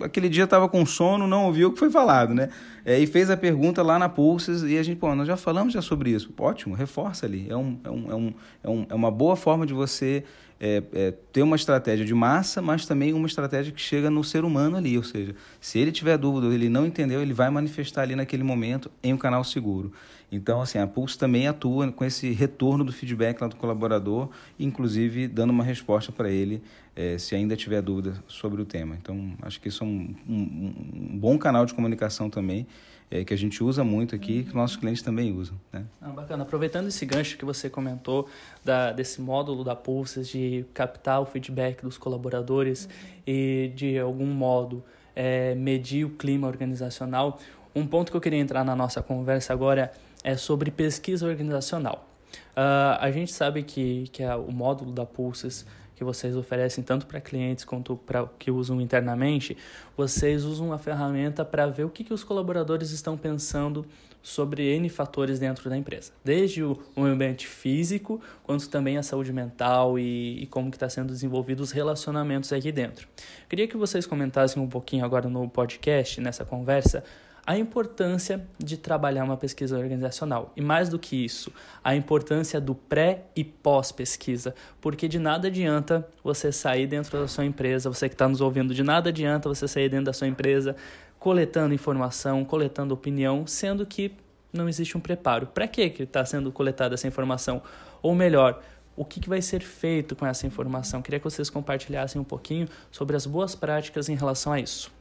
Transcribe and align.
aquele 0.00 0.28
dia 0.28 0.44
estava 0.44 0.68
com 0.68 0.84
sono, 0.84 1.26
não 1.26 1.46
ouviu 1.46 1.68
o 1.68 1.72
que 1.72 1.78
foi 1.78 1.90
falado, 1.90 2.34
né? 2.34 2.48
É, 2.88 2.98
e 2.98 3.06
fez 3.06 3.28
a 3.28 3.36
pergunta 3.36 3.82
lá 3.82 3.98
na 3.98 4.08
Pulses 4.08 4.62
e 4.62 4.78
a 4.78 4.82
gente, 4.82 4.96
pô, 4.96 5.14
nós 5.14 5.28
já 5.28 5.36
falamos 5.36 5.74
já 5.74 5.82
sobre 5.82 6.08
isso. 6.08 6.32
Ótimo, 6.38 6.74
reforça 6.74 7.26
ali. 7.26 7.46
É, 7.46 7.54
um, 7.54 7.78
é, 7.84 7.90
um, 7.90 8.10
é, 8.10 8.14
um, 8.14 8.34
é, 8.64 8.70
um, 8.70 8.86
é 8.88 8.94
uma 8.94 9.10
boa 9.10 9.36
forma 9.36 9.66
de 9.66 9.74
você 9.74 10.24
é, 10.58 10.82
é, 10.94 11.10
ter 11.30 11.42
uma 11.42 11.54
estratégia 11.54 12.06
de 12.06 12.14
massa, 12.14 12.62
mas 12.62 12.86
também 12.86 13.12
uma 13.12 13.26
estratégia 13.26 13.74
que 13.74 13.80
chega 13.82 14.08
no 14.08 14.24
ser 14.24 14.42
humano 14.42 14.78
ali. 14.78 14.96
Ou 14.96 15.04
seja, 15.04 15.34
se 15.60 15.78
ele 15.78 15.92
tiver 15.92 16.16
dúvida, 16.16 16.46
ele 16.54 16.70
não 16.70 16.86
entendeu, 16.86 17.20
ele 17.20 17.34
vai 17.34 17.50
manifestar 17.50 18.04
ali 18.04 18.16
naquele 18.16 18.42
momento 18.42 18.90
em 19.02 19.12
um 19.12 19.18
canal 19.18 19.44
seguro. 19.44 19.92
Então, 20.32 20.62
assim, 20.62 20.78
a 20.78 20.86
Pulse 20.86 21.18
também 21.18 21.46
atua 21.46 21.92
com 21.92 22.06
esse 22.06 22.30
retorno 22.32 22.84
do 22.84 22.92
feedback 22.92 23.38
lá 23.38 23.48
do 23.48 23.56
colaborador, 23.56 24.30
inclusive 24.58 25.28
dando 25.28 25.50
uma 25.50 25.64
resposta 25.64 26.10
para 26.10 26.30
ele 26.30 26.62
é, 26.98 27.16
se 27.16 27.36
ainda 27.36 27.54
tiver 27.54 27.80
dúvida 27.80 28.12
sobre 28.26 28.60
o 28.60 28.64
tema. 28.64 28.96
Então, 29.00 29.32
acho 29.42 29.60
que 29.60 29.68
isso 29.68 29.84
é 29.84 29.86
um, 29.86 30.12
um, 30.28 30.74
um, 31.12 31.16
bom 31.16 31.38
canal 31.38 31.64
de 31.64 31.72
comunicação 31.72 32.28
também 32.28 32.66
é, 33.08 33.24
que 33.24 33.32
a 33.32 33.36
gente 33.36 33.62
usa 33.62 33.84
muito 33.84 34.16
aqui, 34.16 34.42
que 34.42 34.52
nossos 34.52 34.76
clientes 34.76 35.00
também 35.00 35.32
usam. 35.32 35.56
Né? 35.72 35.84
Ah, 36.02 36.08
bacana. 36.08 36.42
Aproveitando 36.42 36.88
esse 36.88 37.06
gancho 37.06 37.38
que 37.38 37.44
você 37.44 37.70
comentou 37.70 38.28
da, 38.64 38.90
desse 38.90 39.20
módulo 39.20 39.62
da 39.62 39.76
Pulses 39.76 40.26
de 40.26 40.64
captar 40.74 41.20
o 41.20 41.24
feedback 41.24 41.82
dos 41.82 41.96
colaboradores 41.96 42.86
uhum. 42.86 42.90
e 43.28 43.72
de 43.76 43.96
algum 43.96 44.26
modo 44.26 44.82
é, 45.14 45.54
medir 45.54 46.04
o 46.04 46.10
clima 46.10 46.48
organizacional, 46.48 47.38
um 47.76 47.86
ponto 47.86 48.10
que 48.10 48.16
eu 48.16 48.20
queria 48.20 48.40
entrar 48.40 48.64
na 48.64 48.74
nossa 48.74 49.00
conversa 49.00 49.52
agora 49.52 49.92
é 50.24 50.36
sobre 50.36 50.72
pesquisa 50.72 51.28
organizacional. 51.28 52.08
Uh, 52.56 52.98
a 52.98 53.10
gente 53.12 53.32
sabe 53.32 53.62
que, 53.62 54.08
que 54.08 54.20
é 54.20 54.34
o 54.34 54.50
módulo 54.50 54.90
da 54.90 55.06
Pulses 55.06 55.64
que 55.98 56.04
vocês 56.04 56.36
oferecem 56.36 56.84
tanto 56.84 57.06
para 57.06 57.20
clientes 57.20 57.64
quanto 57.64 57.96
para 57.96 58.24
que 58.38 58.52
usam 58.52 58.80
internamente, 58.80 59.56
vocês 59.96 60.44
usam 60.44 60.72
a 60.72 60.78
ferramenta 60.78 61.44
para 61.44 61.66
ver 61.66 61.82
o 61.82 61.90
que, 61.90 62.04
que 62.04 62.14
os 62.14 62.22
colaboradores 62.22 62.92
estão 62.92 63.16
pensando 63.16 63.84
sobre 64.22 64.62
N 64.76 64.88
fatores 64.88 65.40
dentro 65.40 65.68
da 65.68 65.76
empresa, 65.76 66.12
desde 66.24 66.62
o, 66.62 66.78
ambiente 66.96 67.48
físico, 67.48 68.20
quanto 68.44 68.68
também 68.68 68.96
a 68.96 69.02
saúde 69.02 69.32
mental 69.32 69.98
e, 69.98 70.42
e 70.42 70.46
como 70.46 70.70
que 70.70 70.76
está 70.76 70.88
sendo 70.88 71.12
desenvolvido 71.12 71.60
os 71.60 71.72
relacionamentos 71.72 72.52
aqui 72.52 72.70
dentro. 72.70 73.08
Queria 73.48 73.66
que 73.66 73.76
vocês 73.76 74.06
comentassem 74.06 74.62
um 74.62 74.68
pouquinho 74.68 75.04
agora 75.04 75.28
no 75.28 75.48
podcast, 75.48 76.20
nessa 76.20 76.44
conversa, 76.44 77.02
a 77.48 77.56
importância 77.56 78.46
de 78.58 78.76
trabalhar 78.76 79.24
uma 79.24 79.38
pesquisa 79.38 79.78
organizacional. 79.78 80.52
E 80.54 80.60
mais 80.60 80.90
do 80.90 80.98
que 80.98 81.24
isso, 81.24 81.50
a 81.82 81.96
importância 81.96 82.60
do 82.60 82.74
pré 82.74 83.24
e 83.34 83.42
pós-pesquisa. 83.42 84.54
Porque 84.82 85.08
de 85.08 85.18
nada 85.18 85.48
adianta 85.48 86.06
você 86.22 86.52
sair 86.52 86.86
dentro 86.86 87.18
da 87.18 87.26
sua 87.26 87.46
empresa, 87.46 87.88
você 87.88 88.06
que 88.06 88.14
está 88.14 88.28
nos 88.28 88.42
ouvindo, 88.42 88.74
de 88.74 88.82
nada 88.82 89.08
adianta 89.08 89.48
você 89.48 89.66
sair 89.66 89.88
dentro 89.88 90.04
da 90.04 90.12
sua 90.12 90.26
empresa 90.26 90.76
coletando 91.18 91.72
informação, 91.72 92.44
coletando 92.44 92.92
opinião, 92.92 93.46
sendo 93.46 93.86
que 93.86 94.12
não 94.52 94.68
existe 94.68 94.98
um 94.98 95.00
preparo. 95.00 95.46
Para 95.46 95.66
que 95.66 95.80
está 95.80 96.26
sendo 96.26 96.52
coletada 96.52 96.96
essa 96.96 97.08
informação? 97.08 97.62
Ou 98.02 98.14
melhor, 98.14 98.62
o 98.94 99.06
que, 99.06 99.20
que 99.20 99.28
vai 99.28 99.40
ser 99.40 99.62
feito 99.62 100.14
com 100.14 100.26
essa 100.26 100.46
informação? 100.46 101.00
Queria 101.00 101.18
que 101.18 101.24
vocês 101.24 101.48
compartilhassem 101.48 102.20
um 102.20 102.24
pouquinho 102.24 102.68
sobre 102.90 103.16
as 103.16 103.24
boas 103.24 103.54
práticas 103.54 104.10
em 104.10 104.14
relação 104.14 104.52
a 104.52 104.60
isso. 104.60 104.97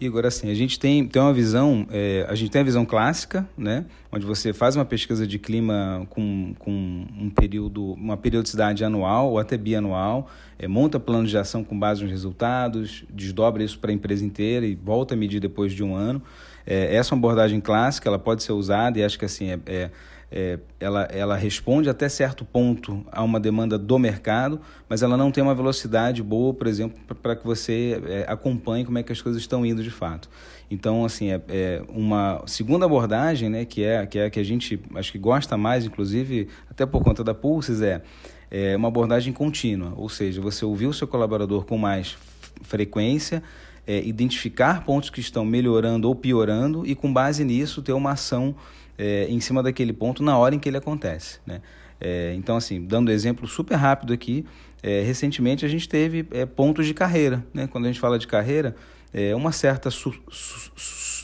Igor, 0.00 0.26
assim, 0.26 0.50
a 0.50 0.54
gente 0.54 0.78
tem, 0.78 1.06
tem 1.06 1.22
uma 1.22 1.32
visão, 1.32 1.86
é, 1.90 2.26
a 2.28 2.34
gente 2.34 2.50
tem 2.50 2.60
a 2.60 2.64
visão 2.64 2.84
clássica, 2.84 3.48
né, 3.56 3.84
onde 4.10 4.26
você 4.26 4.52
faz 4.52 4.74
uma 4.74 4.84
pesquisa 4.84 5.26
de 5.26 5.38
clima 5.38 6.06
com, 6.10 6.54
com 6.58 7.06
um 7.18 7.30
período, 7.30 7.92
uma 7.92 8.16
periodicidade 8.16 8.84
anual 8.84 9.30
ou 9.30 9.38
até 9.38 9.56
bianual, 9.56 10.28
é, 10.58 10.66
monta 10.66 10.98
plano 10.98 11.26
de 11.26 11.38
ação 11.38 11.62
com 11.62 11.78
base 11.78 12.02
nos 12.02 12.10
resultados, 12.10 13.04
desdobra 13.08 13.62
isso 13.62 13.78
para 13.78 13.90
a 13.90 13.94
empresa 13.94 14.24
inteira 14.24 14.66
e 14.66 14.74
volta 14.74 15.14
a 15.14 15.16
medir 15.16 15.40
depois 15.40 15.72
de 15.72 15.82
um 15.82 15.94
ano. 15.94 16.20
É, 16.66 16.96
essa 16.96 17.12
é 17.12 17.14
uma 17.14 17.20
abordagem 17.20 17.60
clássica, 17.60 18.08
ela 18.08 18.18
pode 18.18 18.42
ser 18.42 18.52
usada 18.52 18.98
e 18.98 19.04
acho 19.04 19.18
que 19.18 19.24
assim 19.24 19.50
é, 19.66 19.90
é 20.36 20.58
ela, 20.80 21.04
ela 21.04 21.36
responde 21.36 21.88
até 21.88 22.08
certo 22.08 22.44
ponto 22.44 23.06
a 23.12 23.22
uma 23.22 23.38
demanda 23.38 23.78
do 23.78 23.98
mercado, 24.00 24.60
mas 24.88 25.00
ela 25.00 25.16
não 25.16 25.30
tem 25.30 25.44
uma 25.44 25.54
velocidade 25.54 26.24
boa, 26.24 26.52
por 26.52 26.66
exemplo, 26.66 26.98
para 27.22 27.36
que 27.36 27.46
você 27.46 28.02
é, 28.04 28.26
acompanhe 28.28 28.84
como 28.84 28.98
é 28.98 29.04
que 29.04 29.12
as 29.12 29.22
coisas 29.22 29.40
estão 29.40 29.64
indo 29.64 29.80
de 29.80 29.90
fato. 29.90 30.28
Então, 30.68 31.04
assim, 31.04 31.30
é, 31.30 31.40
é, 31.48 31.82
uma 31.88 32.42
segunda 32.46 32.84
abordagem, 32.84 33.48
né, 33.48 33.64
que 33.64 33.84
é 33.84 34.04
que 34.06 34.18
é 34.18 34.28
que 34.28 34.40
a 34.40 34.44
gente 34.44 34.80
acho 34.96 35.12
que 35.12 35.18
gosta 35.18 35.56
mais, 35.56 35.86
inclusive 35.86 36.48
até 36.68 36.84
por 36.84 37.04
conta 37.04 37.22
da 37.22 37.32
Pulses, 37.32 37.80
é, 37.80 38.02
é 38.50 38.76
uma 38.76 38.88
abordagem 38.88 39.32
contínua, 39.32 39.92
ou 39.96 40.08
seja, 40.08 40.40
você 40.40 40.64
ouvir 40.64 40.88
o 40.88 40.92
seu 40.92 41.06
colaborador 41.06 41.64
com 41.64 41.78
mais 41.78 42.18
frequência, 42.60 43.40
é, 43.86 44.02
identificar 44.04 44.84
pontos 44.84 45.10
que 45.10 45.20
estão 45.20 45.44
melhorando 45.44 46.08
ou 46.08 46.14
piorando 46.14 46.84
e 46.84 46.96
com 46.96 47.12
base 47.12 47.44
nisso 47.44 47.82
ter 47.82 47.92
uma 47.92 48.12
ação 48.12 48.56
é, 48.98 49.26
em 49.28 49.40
cima 49.40 49.62
daquele 49.62 49.92
ponto 49.92 50.22
na 50.22 50.36
hora 50.36 50.54
em 50.54 50.58
que 50.58 50.68
ele 50.68 50.76
acontece. 50.76 51.40
Né? 51.46 51.60
É, 52.00 52.34
então, 52.34 52.56
assim, 52.56 52.84
dando 52.84 53.10
exemplo 53.10 53.46
super 53.46 53.76
rápido 53.76 54.12
aqui, 54.12 54.44
é, 54.82 55.02
recentemente 55.02 55.64
a 55.64 55.68
gente 55.68 55.88
teve 55.88 56.26
é, 56.30 56.44
pontos 56.44 56.86
de 56.86 56.94
carreira. 56.94 57.44
Né? 57.52 57.66
Quando 57.66 57.84
a 57.84 57.88
gente 57.88 58.00
fala 58.00 58.18
de 58.18 58.26
carreira, 58.26 58.74
é, 59.12 59.34
uma 59.34 59.52
certa 59.52 59.90
su, 59.90 60.12
su, 60.28 60.70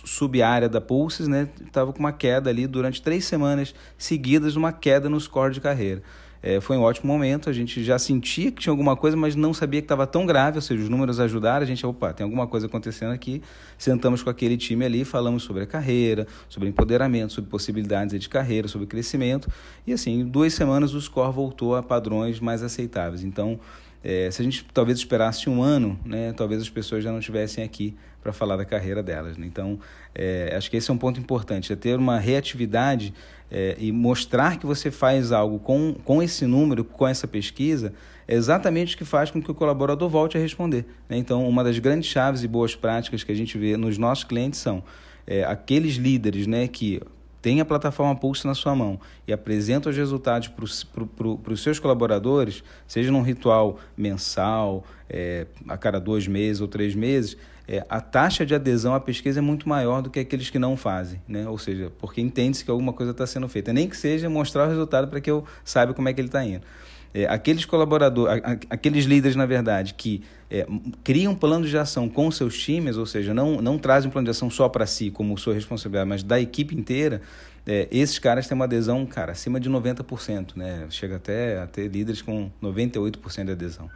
sub-área 0.07 0.69
da 0.69 0.81
Pulses 0.81 1.29
estava 1.29 1.91
né, 1.91 1.93
com 1.93 2.01
uma 2.01 2.13
queda 2.13 2.51
ali 2.51 2.67
durante 2.67 3.03
três 3.03 3.25
semanas 3.25 3.75
seguidas, 3.99 4.57
uma 4.57 4.73
queda 4.73 5.09
no 5.09 5.21
score 5.21 5.53
de 5.53 5.61
carreira. 5.61 6.03
É, 6.43 6.59
foi 6.59 6.77
um 6.77 6.83
ótimo 6.83 7.13
momento, 7.13 7.51
a 7.51 7.53
gente 7.53 7.85
já 7.85 7.99
sentia 7.99 8.51
que 8.51 8.63
tinha 8.63 8.73
alguma 8.73 8.97
coisa, 8.97 9.17
mas 9.17 9.37
não 9.37 9.53
sabia 9.53 9.81
que 9.81 9.85
estava 9.85 10.07
tão 10.07 10.25
grave, 10.25 10.57
ou 10.57 10.63
seja, 10.63 10.83
os 10.83 10.89
números 10.89 11.21
ajudaram, 11.21 11.63
a 11.63 11.67
gente, 11.67 11.85
opa, 11.85 12.15
tem 12.15 12.25
alguma 12.25 12.47
coisa 12.47 12.67
acontecendo 12.67 13.13
aqui. 13.13 13.43
Sentamos 13.77 14.23
com 14.23 14.31
aquele 14.31 14.57
time 14.57 14.85
ali, 14.85 15.05
falamos 15.05 15.43
sobre 15.43 15.65
a 15.65 15.67
carreira, 15.67 16.27
sobre 16.49 16.69
empoderamento, 16.69 17.35
sobre 17.35 17.51
possibilidades 17.51 18.19
de 18.19 18.29
carreira, 18.29 18.69
sobre 18.69 18.87
crescimento, 18.87 19.51
e 19.87 19.93
assim, 19.93 20.21
em 20.21 20.25
duas 20.25 20.55
semanas 20.55 20.95
o 20.95 21.01
score 21.01 21.33
voltou 21.33 21.77
a 21.77 21.83
padrões 21.83 22.41
mais 22.41 22.63
aceitáveis. 22.63 23.23
Então, 23.23 23.61
é, 24.03 24.31
se 24.31 24.41
a 24.41 24.45
gente 24.45 24.65
talvez 24.73 24.97
esperasse 24.97 25.51
um 25.51 25.63
ano, 25.63 25.99
né, 26.05 26.33
talvez 26.33 26.63
as 26.63 26.71
pessoas 26.71 27.05
já 27.05 27.13
não 27.13 27.19
estivessem 27.19 27.63
aqui 27.63 27.95
para 28.23 28.33
falar 28.33 28.57
da 28.57 28.65
carreira 28.65 29.03
delas. 29.03 29.37
Né? 29.37 29.47
Então, 29.47 29.79
é, 30.15 30.55
acho 30.57 30.71
que 30.71 30.77
esse 30.77 30.91
é 30.91 30.95
um 30.95 30.99
ponto 30.99 31.21
importante, 31.21 31.73
é 31.73 31.77
ter 31.77 31.99
uma 31.99 32.19
reatividade 32.19 33.15
é, 33.51 33.77
e 33.79 33.91
mostrar 33.91 34.59
que 34.59 34.67
você 34.67 34.91
faz 34.91 35.33
algo 35.33 35.59
com, 35.59 35.95
com 36.05 36.23
esse 36.23 36.47
número, 36.47 36.85
com 36.85 37.07
essa 37.07 37.27
pesquisa, 37.27 37.93
é 38.29 38.35
exatamente 38.35 38.95
o 38.95 38.99
que 38.99 39.05
faz 39.05 39.31
com 39.31 39.43
que 39.43 39.51
o 39.51 39.55
colaborador 39.55 40.09
volte 40.09 40.39
a 40.39 40.41
responder. 40.41 40.87
Né? 41.09 41.17
Então, 41.17 41.49
uma 41.49 41.65
das 41.65 41.79
grandes 41.79 42.09
chaves 42.09 42.45
e 42.45 42.49
boas 42.49 42.77
práticas 42.77 43.25
que 43.25 43.33
a 43.33 43.35
gente 43.35 43.59
vê 43.59 43.77
nos 43.77 43.99
nossos 43.99 44.25
clientes 44.25 44.61
são 44.61 44.85
é, 45.27 45.45
aqueles 45.45 45.97
líderes 45.97 46.47
né, 46.47 46.69
que 46.69 47.01
tem 47.43 47.61
a 47.61 47.65
plataforma 47.65 48.15
Pulse 48.15 48.47
na 48.47 48.55
sua 48.55 48.75
mão 48.75 49.01
e 49.27 49.33
apresenta 49.33 49.89
os 49.89 49.97
resultados 49.97 50.49
para 50.49 51.53
os 51.53 51.63
seus 51.63 51.79
colaboradores, 51.79 52.63
seja 52.87 53.11
num 53.11 53.23
ritual 53.23 53.79
mensal, 53.97 54.85
é, 55.09 55.47
a 55.69 55.77
cada 55.77 55.99
dois 55.99 56.27
meses 56.27 56.61
ou 56.61 56.69
três 56.69 56.95
meses, 56.95 57.37
é, 57.67 57.85
a 57.89 58.01
taxa 58.01 58.45
de 58.45 58.55
adesão 58.55 58.95
à 58.95 59.01
pesquisa 59.01 59.39
é 59.39 59.43
muito 59.43 59.69
maior 59.69 60.03
do 60.03 60.11
que 60.11 60.19
aqueles 60.19 60.51
que 60.51 60.59
não 60.59 60.77
fazem, 60.77 61.23
né? 61.29 61.49
Ou 61.49 61.57
seja, 61.57 61.93
porque 62.01 62.21
entende-se 62.21 62.65
que 62.65 62.71
alguma 62.71 62.93
coisa 62.93 63.13
está 63.13 63.25
sendo 63.27 63.49
feita, 63.49 63.73
nem 63.73 63.89
que 63.89 63.97
seja 63.97 64.29
mostrar 64.29 64.67
o 64.67 64.69
resultado 64.69 65.07
para 65.07 65.21
que 65.21 65.31
eu 65.31 65.45
saiba 65.65 65.95
como 65.95 66.09
é 66.09 66.13
que 66.13 66.21
ele 66.21 66.27
está 66.29 66.45
indo. 66.45 66.63
É, 67.13 67.27
aqueles 67.27 67.65
colaboradores, 67.65 68.43
aqueles 68.71 69.05
líderes, 69.05 69.35
na 69.35 69.45
verdade, 69.45 69.95
que 69.95 70.23
é, 70.51 70.67
criam 71.03 71.35
planos 71.35 71.69
de 71.69 71.77
ação 71.77 72.09
com 72.09 72.31
seus 72.31 72.57
times, 72.57 72.97
ou 72.97 73.07
seja, 73.07 73.35
não, 73.35 73.61
não 73.61 73.79
trazem 73.79 74.09
um 74.09 74.13
plano 74.13 74.27
de 74.27 74.31
ação 74.31 74.49
só 74.49 74.69
para 74.69 74.87
si, 74.87 75.11
como 75.11 75.37
sua 75.37 75.55
responsabilidade, 75.55 76.09
mas 76.09 76.23
da 76.23 76.41
equipe 76.41 76.77
inteira, 76.77 77.21
é, 77.67 77.89
esses 77.91 78.19
caras 78.19 78.47
têm 78.47 78.55
uma 78.55 78.65
adesão, 78.65 79.05
cara, 79.07 79.33
acima 79.33 79.59
de 79.59 79.69
90%, 79.69 80.57
né? 80.57 80.87
Chega 80.91 81.17
até 81.17 81.59
a 81.61 81.67
ter 81.67 81.89
líderes 81.89 82.23
com 82.23 82.51
98% 82.63 83.45
de 83.45 83.53
adesão. 83.53 83.91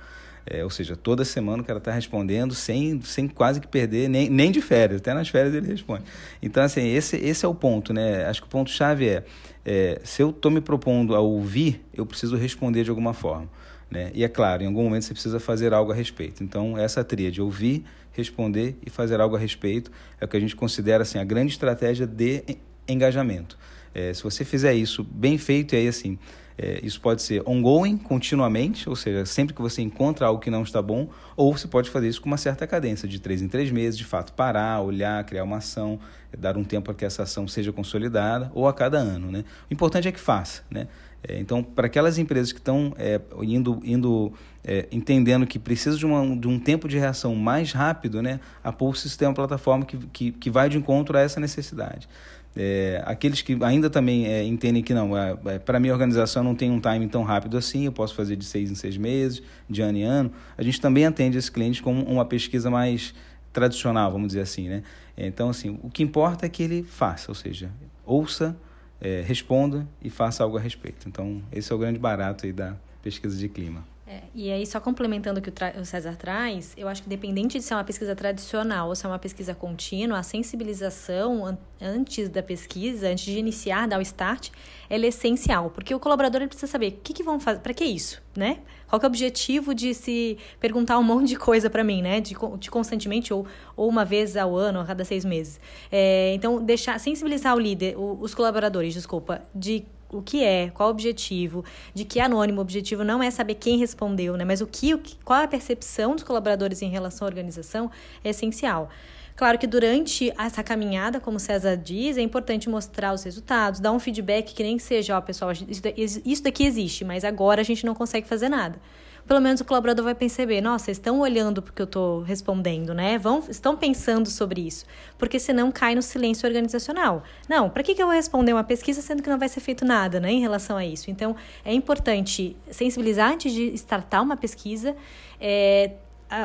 É, 0.46 0.62
ou 0.62 0.68
seja, 0.68 0.94
toda 0.94 1.24
semana 1.24 1.62
o 1.62 1.64
cara 1.64 1.78
está 1.78 1.90
respondendo 1.90 2.54
sem, 2.54 3.00
sem 3.02 3.26
quase 3.26 3.61
que 3.61 3.66
perder, 3.66 4.09
nem, 4.09 4.28
nem 4.28 4.50
de 4.50 4.61
férias, 4.61 5.00
até 5.00 5.14
nas 5.14 5.28
férias 5.28 5.54
ele 5.54 5.66
responde. 5.66 6.04
Então, 6.42 6.62
assim, 6.62 6.87
esse, 6.94 7.16
esse 7.16 7.46
é 7.46 7.48
o 7.48 7.54
ponto, 7.54 7.94
né? 7.94 8.26
Acho 8.26 8.42
que 8.42 8.46
o 8.46 8.50
ponto-chave 8.50 9.09
é, 9.09 9.24
é, 9.64 10.00
se 10.04 10.22
eu 10.22 10.30
estou 10.30 10.50
me 10.50 10.61
propondo 10.61 11.14
a 11.14 11.20
ouvir, 11.20 11.83
eu 11.94 12.04
preciso 12.04 12.37
responder 12.37 12.85
de 12.85 12.90
alguma 12.90 13.14
forma. 13.14 13.48
Né? 13.90 14.11
E 14.14 14.24
é 14.24 14.28
claro, 14.28 14.62
em 14.62 14.66
algum 14.66 14.83
momento 14.83 15.04
você 15.04 15.12
precisa 15.12 15.40
fazer 15.40 15.72
algo 15.72 15.92
a 15.92 15.94
respeito. 15.94 16.44
Então, 16.44 16.76
essa 16.76 17.02
tria 17.02 17.30
de 17.30 17.40
ouvir, 17.40 17.85
responder 18.12 18.76
e 18.85 18.90
fazer 18.90 19.20
algo 19.20 19.37
a 19.37 19.38
respeito 19.38 19.90
é 20.20 20.24
o 20.24 20.28
que 20.28 20.37
a 20.37 20.40
gente 20.40 20.54
considera 20.54 21.02
assim, 21.02 21.18
a 21.18 21.24
grande 21.24 21.52
estratégia 21.52 22.07
de 22.07 22.44
engajamento. 22.87 23.59
É, 23.94 24.12
se 24.12 24.22
você 24.22 24.44
fizer 24.44 24.74
isso 24.74 25.04
bem 25.04 25.38
feito, 25.38 25.74
e 25.74 25.78
aí 25.78 25.88
assim, 25.88 26.18
é, 26.57 26.81
isso 26.83 27.01
pode 27.01 27.23
ser 27.23 27.43
ongoing, 27.47 27.97
continuamente, 27.97 28.88
ou 28.88 28.95
seja, 28.95 29.27
sempre 29.27 29.55
que 29.55 29.61
você 29.61 29.83
encontra 29.83 30.27
algo 30.27 30.40
que 30.40 30.51
não 30.51 30.62
está 30.62 30.81
bom, 30.81 31.09
ou 31.37 31.57
você 31.57 31.67
pode 31.67 31.90
fazer 31.90 32.09
isso 32.09 32.21
com 32.21 32.29
uma 32.29 32.37
certa 32.37 32.67
cadência, 32.67 33.09
de 33.09 33.19
três 33.19 33.43
em 33.43 33.49
três 33.49 33.71
meses, 33.71 33.99
de 33.99 34.05
fato 34.05 34.33
parar, 34.33 34.81
olhar, 34.81 35.25
criar 35.25 35.43
uma 35.43 35.57
ação, 35.57 35.99
é, 36.33 36.37
dar 36.37 36.57
um 36.57 36.62
tempo 36.62 36.87
para 36.87 36.95
que 36.95 37.05
essa 37.05 37.25
ação 37.25 37.49
seja 37.49 37.73
consolidada, 37.73 38.51
ou 38.55 38.69
a 38.69 38.73
cada 38.73 38.99
ano. 38.99 39.33
Né? 39.33 39.45
O 39.69 39.75
importante 39.75 40.07
é 40.07 40.12
que 40.12 40.21
faça. 40.21 40.62
Né? 40.71 40.87
É, 41.27 41.38
então, 41.40 41.62
para 41.62 41.87
aquelas 41.87 42.19
empresas 42.19 42.53
que 42.53 42.61
estão 42.61 42.95
é, 42.99 43.21
indo, 43.43 43.81
indo 43.83 44.33
é, 44.62 44.87
entendendo 44.93 45.47
que 45.47 45.59
precisa 45.59 45.97
de, 45.97 46.07
de 46.38 46.49
um 46.49 46.61
tempo 46.61 46.87
de 46.87 46.99
reação 46.99 47.35
mais 47.35 47.73
rápido, 47.73 48.23
né? 48.23 48.38
a 48.62 48.71
Pulse 48.71 49.17
tem 49.19 49.27
uma 49.27 49.35
plataforma 49.35 49.85
que, 49.85 49.97
que, 50.12 50.33
que 50.33 50.51
vai 50.51 50.69
de 50.69 50.79
encontro 50.79 51.19
a 51.19 51.21
essa 51.21 51.40
necessidade. 51.40 52.09
É, 52.57 53.03
aqueles 53.05 53.43
que 53.43 53.59
ainda 53.64 53.90
também 53.90 54.27
é, 54.27 54.45
entendem 54.45 54.83
que 54.83 54.95
não, 54.95 55.17
é, 55.17 55.37
é 55.47 55.59
para 55.59 55.81
minha 55.81 55.93
organização 55.93 56.45
não 56.45 56.55
tem 56.55 56.71
um 56.71 56.81
time 56.81 57.09
tão 57.09 57.25
rápido 57.25 57.57
assim, 57.57 57.87
eu 57.87 57.93
posso 57.93 58.14
fazer 58.14 58.37
de 58.37 58.45
seis 58.45 58.71
em 58.71 58.77
seis 58.77 58.97
meses, 58.97 59.43
de 59.69 59.83
ano 59.83 59.99
em 59.99 60.03
ano, 60.05 60.31
a 60.57 60.62
gente 60.62 60.81
também 60.81 61.05
atende 61.05 61.37
esse 61.37 61.51
cliente 61.51 61.83
com 61.83 61.93
uma 62.03 62.25
pesquisa 62.25 62.71
mais 62.71 63.12
tradicional, 63.53 64.12
vamos 64.12 64.29
dizer 64.29 64.40
assim, 64.40 64.69
né? 64.69 64.83
Então, 65.17 65.49
assim, 65.49 65.79
o 65.83 65.90
que 65.90 66.03
importa 66.03 66.47
é 66.47 66.49
que 66.49 66.62
ele 66.62 66.83
faça, 66.83 67.31
ou 67.31 67.35
seja, 67.35 67.71
ouça, 68.05 68.57
é, 69.01 69.23
responda 69.25 69.87
e 70.03 70.11
faça 70.11 70.43
algo 70.43 70.57
a 70.57 70.61
respeito. 70.61 71.09
Então, 71.09 71.43
esse 71.53 71.73
é 71.73 71.75
o 71.75 71.79
grande 71.79 71.99
barato 71.99 72.47
aí 72.47 72.53
da 72.53 72.75
pesquisa 73.03 73.37
de 73.37 73.49
clima. 73.49 73.85
É, 74.07 74.21
e 74.35 74.53
aí, 74.53 74.67
só 74.67 74.79
complementando 74.79 75.40
o 75.40 75.43
que 75.43 75.49
o, 75.49 75.85
César 75.85 76.14
traz, 76.14 76.75
eu 76.77 76.88
acho 76.88 77.03
que 77.03 77.09
dependente 77.09 77.59
de 77.59 77.64
ser 77.64 77.73
uma 77.73 77.85
pesquisa 77.85 78.14
tradicional 78.14 78.88
ou 78.88 78.95
se 78.95 79.07
é 79.07 79.09
uma 79.09 79.19
pesquisa 79.19 79.55
contínua, 79.55 80.19
a 80.19 80.23
sensibilização 80.23 81.47
an 81.47 81.59
antes 81.81 82.29
da 82.31 82.43
pesquisa, 82.43 83.09
antes 83.09 83.25
de 83.25 83.38
iniciar, 83.38 83.87
dar 83.87 83.99
o 83.99 84.03
start, 84.03 84.51
ela 84.88 85.05
é 85.05 85.09
essencial. 85.09 85.71
Porque 85.71 85.95
o 85.95 86.01
colaborador 86.01 86.40
ele 86.40 86.49
precisa 86.49 86.71
saber 86.71 86.88
o 86.88 86.93
que, 87.03 87.12
que 87.12 87.23
vão 87.23 87.38
fazer, 87.38 87.61
para 87.61 87.75
que 87.75 87.85
isso, 87.85 88.23
né? 88.35 88.59
Qual 88.88 89.01
é 89.01 89.05
o 89.05 89.07
objetivo 89.07 89.75
de 89.75 89.93
se 89.93 90.38
perguntar 90.61 90.99
um 90.99 91.03
monte 91.03 91.29
de 91.29 91.37
coisa 91.37 91.69
para 91.69 91.85
mim, 91.85 92.01
né? 92.01 92.21
De, 92.21 92.35
de, 92.59 92.71
constantemente 92.71 93.35
ou, 93.35 93.47
ou 93.77 93.88
uma 93.88 94.05
vez 94.05 94.37
ao 94.37 94.57
ano, 94.57 94.81
a 94.81 94.85
cada 94.85 95.05
seis 95.05 95.25
meses. 95.25 95.61
É, 95.90 96.33
então, 96.35 96.62
deixar, 96.62 96.99
sensibilizar 97.01 97.55
o 97.55 97.61
líder, 97.61 97.99
o, 97.99 98.19
os 98.21 98.35
colaboradores, 98.35 98.95
desculpa, 98.95 99.43
de 99.55 99.85
o 100.11 100.23
que 100.23 100.43
é, 100.43 100.71
qual 100.71 100.88
o 100.88 100.93
objetivo, 100.93 101.64
de 101.93 102.05
que 102.05 102.21
é 102.21 102.25
anônimo, 102.25 102.59
o 102.59 102.62
objetivo 102.62 103.05
não 103.05 103.23
é 103.23 103.31
saber 103.31 103.55
quem 103.55 103.79
respondeu, 103.79 104.37
né? 104.37 104.45
Mas 104.45 104.61
o 104.61 104.67
que, 104.67 104.95
o 104.95 104.99
que 104.99 105.17
qual 105.25 105.43
a 105.43 105.49
percepção 105.49 106.14
dos 106.14 106.25
colaboradores 106.25 106.83
em 106.83 106.88
relação 106.88 107.27
à 107.27 107.31
organização 107.31 107.90
é 108.23 108.31
essencial. 108.31 108.88
Claro 109.37 109.59
que 109.59 109.67
durante 109.67 110.33
essa 110.38 110.62
caminhada, 110.62 111.19
como 111.19 111.40
César 111.40 111.77
diz, 111.77 112.17
é 112.17 112.21
importante 112.21 112.69
mostrar 112.69 113.12
os 113.12 113.25
resultados, 113.25 113.81
dar 113.81 113.90
um 113.90 113.99
feedback 113.99 114.55
que 114.55 114.62
nem 114.62 114.79
seja, 114.79 115.17
ó, 115.17 115.21
pessoal, 115.21 115.51
isso 115.53 116.43
daqui 116.43 116.64
existe, 116.64 117.05
mas 117.05 117.25
agora 117.25 117.61
a 117.61 117.64
gente 117.64 117.85
não 117.85 117.95
consegue 117.95 118.29
fazer 118.29 118.49
nada 118.49 118.79
pelo 119.26 119.40
menos 119.40 119.60
o 119.60 119.64
colaborador 119.64 120.04
vai 120.04 120.14
perceber, 120.14 120.60
nossa, 120.60 120.90
estão 120.90 121.20
olhando 121.20 121.62
porque 121.62 121.80
eu 121.80 121.87
estou 121.87 122.22
respondendo, 122.22 122.92
né? 122.92 123.18
Vão, 123.18 123.42
estão 123.48 123.76
pensando 123.76 124.28
sobre 124.28 124.66
isso. 124.66 124.84
Porque 125.18 125.38
senão 125.38 125.72
cai 125.72 125.94
no 125.94 126.02
silêncio 126.02 126.46
organizacional. 126.46 127.22
Não, 127.48 127.70
para 127.70 127.82
que, 127.82 127.94
que 127.94 128.02
eu 128.02 128.06
vou 128.06 128.14
responder 128.14 128.52
uma 128.52 128.64
pesquisa 128.64 129.00
sendo 129.00 129.22
que 129.22 129.30
não 129.30 129.38
vai 129.38 129.48
ser 129.48 129.60
feito 129.60 129.84
nada, 129.84 130.20
né, 130.20 130.30
em 130.30 130.40
relação 130.40 130.76
a 130.76 130.84
isso? 130.84 131.10
Então, 131.10 131.34
é 131.64 131.72
importante 131.72 132.56
sensibilizar 132.70 133.32
antes 133.32 133.52
de 133.52 133.72
startar 133.74 134.22
uma 134.22 134.37
pesquisa, 134.37 134.94
é, 135.40 135.92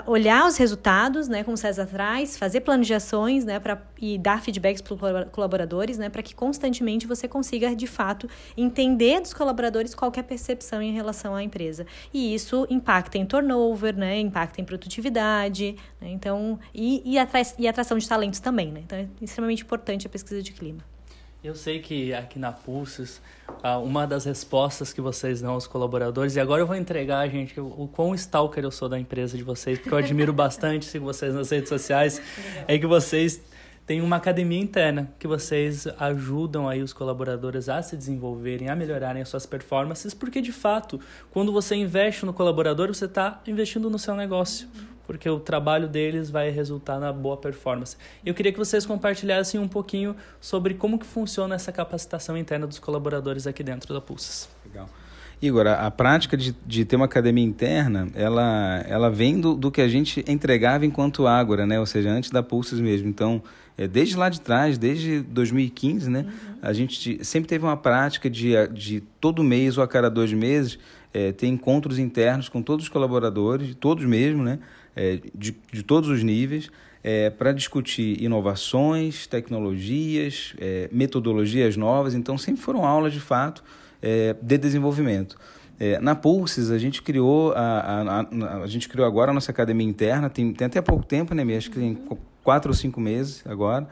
olhar 0.05 0.45
os 0.45 0.57
resultados, 0.57 1.27
né, 1.27 1.43
como 1.43 1.55
o 1.55 1.57
César 1.57 1.85
traz, 1.85 2.37
fazer 2.37 2.61
planos 2.61 2.85
de 2.85 2.93
ações, 2.93 3.45
né, 3.45 3.59
pra, 3.59 3.81
e 3.99 4.17
dar 4.17 4.41
feedbacks 4.41 4.81
para 4.81 4.93
os 4.93 5.29
colaboradores, 5.31 5.97
né, 5.97 6.09
para 6.09 6.21
que 6.21 6.35
constantemente 6.35 7.07
você 7.07 7.27
consiga, 7.27 7.75
de 7.75 7.87
fato, 7.87 8.29
entender 8.55 9.19
dos 9.21 9.33
colaboradores 9.33 9.95
qual 9.95 10.11
a 10.15 10.23
percepção 10.23 10.81
em 10.81 10.91
relação 10.91 11.33
à 11.33 11.43
empresa. 11.43 11.85
E 12.13 12.33
isso 12.33 12.67
impacta 12.69 13.17
em 13.17 13.25
turnover, 13.25 13.95
né, 13.95 14.19
impacta 14.19 14.59
em 14.61 14.65
produtividade, 14.65 15.75
né, 16.01 16.09
então, 16.09 16.59
e, 16.73 17.01
e, 17.05 17.17
atra 17.17 17.41
e 17.57 17.67
atração 17.67 17.97
de 17.97 18.07
talentos 18.07 18.39
também, 18.39 18.71
né, 18.71 18.81
então 18.85 18.97
é 18.97 19.07
extremamente 19.21 19.63
importante 19.63 20.05
a 20.05 20.09
pesquisa 20.09 20.41
de 20.41 20.51
clima. 20.51 20.83
Eu 21.41 21.55
sei 21.55 21.79
que 21.79 22.13
aqui 22.13 22.37
na 22.37 22.51
Pulses, 22.51 23.21
ah, 23.63 23.77
uma 23.77 24.05
das 24.05 24.25
respostas 24.25 24.91
que 24.91 24.99
vocês 24.99 25.39
dão 25.39 25.53
aos 25.53 25.65
colaboradores, 25.65 26.35
e 26.35 26.39
agora 26.39 26.61
eu 26.61 26.67
vou 26.67 26.75
entregar, 26.75 27.25
gente, 27.29 27.57
o 27.61 27.87
quão 27.87 28.13
stalker 28.13 28.61
eu 28.61 28.71
sou 28.71 28.89
da 28.89 28.99
empresa 28.99 29.37
de 29.37 29.43
vocês, 29.43 29.79
porque 29.79 29.93
eu 29.93 29.97
admiro 29.97 30.33
bastante, 30.33 30.83
sigo 30.83 31.05
vocês 31.05 31.33
nas 31.33 31.49
redes 31.49 31.69
sociais, 31.69 32.21
é 32.67 32.77
que 32.77 32.85
vocês 32.85 33.41
têm 33.85 34.01
uma 34.01 34.17
academia 34.17 34.59
interna, 34.59 35.13
que 35.17 35.27
vocês 35.27 35.87
ajudam 35.97 36.67
aí 36.67 36.83
os 36.83 36.91
colaboradores 36.91 37.69
a 37.69 37.81
se 37.81 37.95
desenvolverem, 37.95 38.67
a 38.67 38.75
melhorarem 38.75 39.21
as 39.21 39.29
suas 39.29 39.45
performances, 39.45 40.13
porque 40.13 40.41
de 40.41 40.51
fato, 40.51 40.99
quando 41.31 41.53
você 41.53 41.73
investe 41.73 42.25
no 42.25 42.33
colaborador, 42.33 42.89
você 42.89 43.05
está 43.05 43.41
investindo 43.47 43.89
no 43.89 43.97
seu 43.97 44.13
negócio 44.13 44.67
porque 45.09 45.27
o 45.27 45.39
trabalho 45.39 45.87
deles 45.87 46.29
vai 46.29 46.51
resultar 46.51 46.99
na 46.99 47.11
boa 47.11 47.35
performance. 47.35 47.97
Eu 48.23 48.31
queria 48.31 48.51
que 48.51 48.59
vocês 48.59 48.85
compartilhassem 48.85 49.59
um 49.59 49.67
pouquinho 49.67 50.15
sobre 50.39 50.75
como 50.75 50.99
que 50.99 51.05
funciona 51.07 51.55
essa 51.55 51.71
capacitação 51.71 52.37
interna 52.37 52.67
dos 52.67 52.77
colaboradores 52.77 53.47
aqui 53.47 53.63
dentro 53.63 53.91
da 53.91 53.99
Pulsas. 53.99 54.47
Legal. 54.63 54.87
Igor, 55.41 55.65
a, 55.65 55.87
a 55.87 55.89
prática 55.89 56.37
de, 56.37 56.55
de 56.63 56.85
ter 56.85 56.95
uma 56.95 57.05
academia 57.05 57.43
interna, 57.43 58.07
ela, 58.13 58.85
ela 58.87 59.09
vem 59.09 59.41
do, 59.41 59.55
do 59.55 59.71
que 59.71 59.81
a 59.81 59.87
gente 59.87 60.23
entregava 60.27 60.85
enquanto 60.85 61.25
Ágora, 61.25 61.65
né? 61.65 61.79
ou 61.79 61.87
seja, 61.87 62.11
antes 62.11 62.29
da 62.29 62.43
Pulses 62.43 62.79
mesmo. 62.79 63.09
Então, 63.09 63.41
é, 63.75 63.87
desde 63.87 64.15
lá 64.15 64.29
de 64.29 64.39
trás, 64.39 64.77
desde 64.77 65.21
2015, 65.21 66.07
né? 66.07 66.19
Uhum. 66.19 66.55
a 66.61 66.71
gente 66.71 67.25
sempre 67.25 67.49
teve 67.49 67.65
uma 67.65 67.77
prática 67.77 68.29
de, 68.29 68.51
de 68.67 69.01
todo 69.19 69.43
mês 69.43 69.75
ou 69.75 69.83
a 69.83 69.87
cada 69.87 70.07
dois 70.07 70.31
meses 70.31 70.77
é, 71.11 71.31
ter 71.31 71.47
encontros 71.47 71.97
internos 71.97 72.47
com 72.47 72.61
todos 72.61 72.85
os 72.85 72.89
colaboradores, 72.89 73.73
todos 73.73 74.05
mesmo, 74.05 74.43
né? 74.43 74.59
É, 74.95 75.19
de, 75.33 75.55
de 75.71 75.83
todos 75.83 76.09
os 76.09 76.23
níveis, 76.23 76.69
é, 77.03 77.29
para 77.29 77.51
discutir 77.51 78.21
inovações, 78.21 79.25
tecnologias, 79.25 80.53
é, 80.59 80.89
metodologias 80.91 81.77
novas. 81.77 82.13
Então, 82.13 82.37
sempre 82.37 82.61
foram 82.61 82.85
aulas 82.85 83.13
de 83.13 83.19
fato 83.19 83.63
é, 84.01 84.35
de 84.41 84.57
desenvolvimento. 84.57 85.37
É, 85.79 85.97
na 85.99 86.13
Pulses, 86.13 86.71
a 86.71 86.77
gente 86.77 87.01
criou 87.01 87.53
a, 87.53 87.59
a, 87.59 88.01
a, 88.19 88.63
a, 88.63 88.67
gente 88.67 88.89
criou 88.89 89.07
agora 89.07 89.31
a 89.31 89.33
nossa 89.33 89.49
academia 89.49 89.87
interna, 89.87 90.29
tem, 90.29 90.51
tem 90.51 90.67
até 90.67 90.81
pouco 90.81 91.05
tempo, 91.05 91.33
né, 91.33 91.55
acho 91.55 91.71
que 91.71 91.79
tem 91.79 91.97
quatro 92.43 92.71
ou 92.71 92.75
cinco 92.75 92.99
meses 92.99 93.41
agora, 93.47 93.87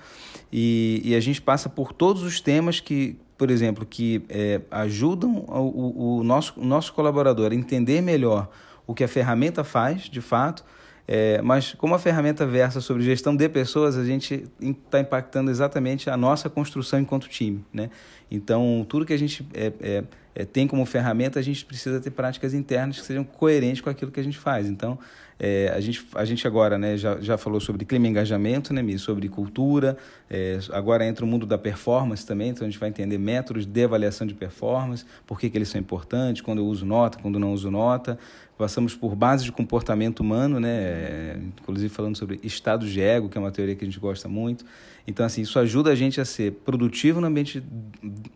e, 0.52 1.02
e 1.06 1.16
a 1.16 1.20
gente 1.22 1.42
passa 1.42 1.70
por 1.70 1.94
todos 1.94 2.24
os 2.24 2.42
temas 2.42 2.82
que, 2.82 3.18
por 3.38 3.50
exemplo, 3.50 3.86
que 3.86 4.22
é, 4.28 4.60
ajudam 4.70 5.46
o, 5.48 6.18
o, 6.18 6.24
nosso, 6.26 6.60
o 6.60 6.66
nosso 6.66 6.92
colaborador 6.92 7.54
a 7.54 7.56
entender 7.56 8.02
melhor 8.02 8.50
o 8.86 8.94
que 8.94 9.06
a 9.06 9.08
ferramenta 9.08 9.64
faz, 9.64 10.10
de 10.10 10.20
fato, 10.20 10.66
é, 11.08 11.42
mas 11.42 11.74
como 11.74 11.96
a 11.96 12.00
ferramenta 12.00 12.46
versa 12.46 12.82
sobre 12.82 13.02
gestão 13.02 13.34
de 13.34 13.48
pessoas, 13.48 13.96
a 13.96 14.04
gente 14.04 14.44
está 14.62 15.00
impactando 15.00 15.50
exatamente 15.50 16.10
a 16.10 16.18
nossa 16.18 16.50
construção 16.50 17.00
enquanto 17.00 17.30
time. 17.30 17.64
Né? 17.72 17.90
Então, 18.30 18.86
tudo 18.90 19.06
que 19.06 19.14
a 19.14 19.18
gente 19.18 19.48
é, 19.54 19.72
é, 19.80 20.04
é, 20.36 20.46
tem 20.46 20.68
como 20.68 20.86
ferramenta, 20.86 21.40
a 21.40 21.42
gente 21.42 21.64
precisa 21.64 22.02
ter 22.02 22.12
práticas 22.12 22.54
internas 22.54 23.00
que 23.00 23.06
sejam 23.06 23.24
coerentes 23.24 23.80
com 23.80 23.90
aquilo 23.90 24.12
que 24.12 24.20
a 24.20 24.24
gente 24.24 24.38
faz. 24.38 24.68
Então, 24.68 25.00
é, 25.40 25.72
a, 25.74 25.80
gente, 25.80 26.06
a 26.16 26.26
gente 26.26 26.46
agora 26.48 26.78
né, 26.78 26.98
já, 26.98 27.20
já 27.22 27.38
falou 27.38 27.60
sobre 27.60 27.86
clima 27.86 28.08
e 28.08 28.10
engajamento, 28.10 28.74
né, 28.74 28.98
sobre 28.98 29.30
cultura, 29.30 29.96
é, 30.30 30.60
agora 30.72 31.06
entra 31.06 31.24
o 31.24 31.28
mundo 31.28 31.46
da 31.46 31.58
performance 31.58 32.26
também, 32.26 32.50
então 32.50 32.66
a 32.66 32.70
gente 32.70 32.80
vai 32.80 32.90
entender 32.90 33.18
métodos 33.18 33.66
de 33.66 33.84
avaliação 33.84 34.26
de 34.26 34.34
performance, 34.34 35.06
por 35.26 35.40
que, 35.40 35.50
que 35.50 35.58
eles 35.58 35.70
são 35.70 35.80
importantes, 35.80 36.42
quando 36.42 36.60
eu 36.60 36.66
uso 36.66 36.86
nota, 36.86 37.20
quando 37.20 37.40
não 37.40 37.54
uso 37.54 37.70
nota. 37.70 38.18
Passamos 38.58 38.96
por 38.96 39.16
bases 39.16 39.46
de 39.46 39.52
comportamento 39.52 40.22
humano, 40.22 40.60
né, 40.60 41.38
inclusive 41.62 41.94
falando 41.94 42.18
sobre 42.18 42.40
estado 42.44 42.88
de 42.88 43.00
ego, 43.00 43.30
que 43.30 43.38
é 43.38 43.42
uma 43.42 43.52
teoria 43.52 43.76
que 43.76 43.84
a 43.84 43.88
gente 43.88 44.00
gosta 44.00 44.28
muito. 44.28 44.66
Então, 45.06 45.26
assim, 45.26 45.42
isso 45.42 45.58
ajuda 45.60 45.92
a 45.92 45.96
gente 45.96 46.20
a 46.20 46.26
ser 46.26 46.54
produtivo 46.66 47.22
no 47.22 47.28
ambiente 47.28 47.64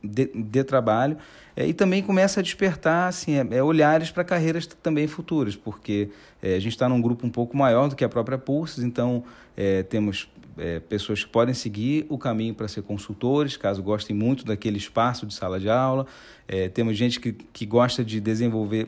de, 0.04 0.28
de 0.28 0.64
trabalho 0.64 1.18
é, 1.56 1.68
e 1.68 1.74
também 1.74 2.02
começa 2.02 2.40
a 2.40 2.44
despertar 2.44 3.10
assim, 3.10 3.34
é, 3.34 3.58
é 3.58 3.64
olhares 3.64 4.10
para 4.10 4.24
carreiras 4.24 4.66
também 4.66 5.08
futuras, 5.08 5.56
porque 5.56 6.10
é, 6.42 6.56
a 6.56 6.60
gente 6.60 6.72
está 6.72 6.88
num 6.88 7.02
grupo 7.02 7.26
um 7.26 7.30
pouco 7.30 7.58
maior 7.58 7.90
do 7.90 7.96
que 7.96 8.04
a 8.04 8.10
própria 8.10 8.38
Pulses, 8.38 8.84
então 8.84 9.24
é, 9.58 9.84
temos 9.84 10.30
é, 10.62 10.80
pessoas 10.80 11.24
que 11.24 11.30
podem 11.30 11.56
seguir 11.56 12.06
o 12.08 12.20
caminho 12.20 12.54
para 12.54 12.68
ser 12.68 12.84
consultores, 12.84 13.58
caso 13.58 13.82
gostem 13.82 14.16
muito 14.16 14.46
daquele 14.46 14.78
espaço 14.78 15.26
de 15.26 15.34
sala 15.34 15.60
de 15.60 15.68
aula. 15.68 16.06
É, 16.48 16.70
temos 16.70 16.96
gente 16.96 17.20
que, 17.20 17.34
que 17.34 17.66
gosta 17.66 18.06
de 18.06 18.20
desenvolver 18.20 18.88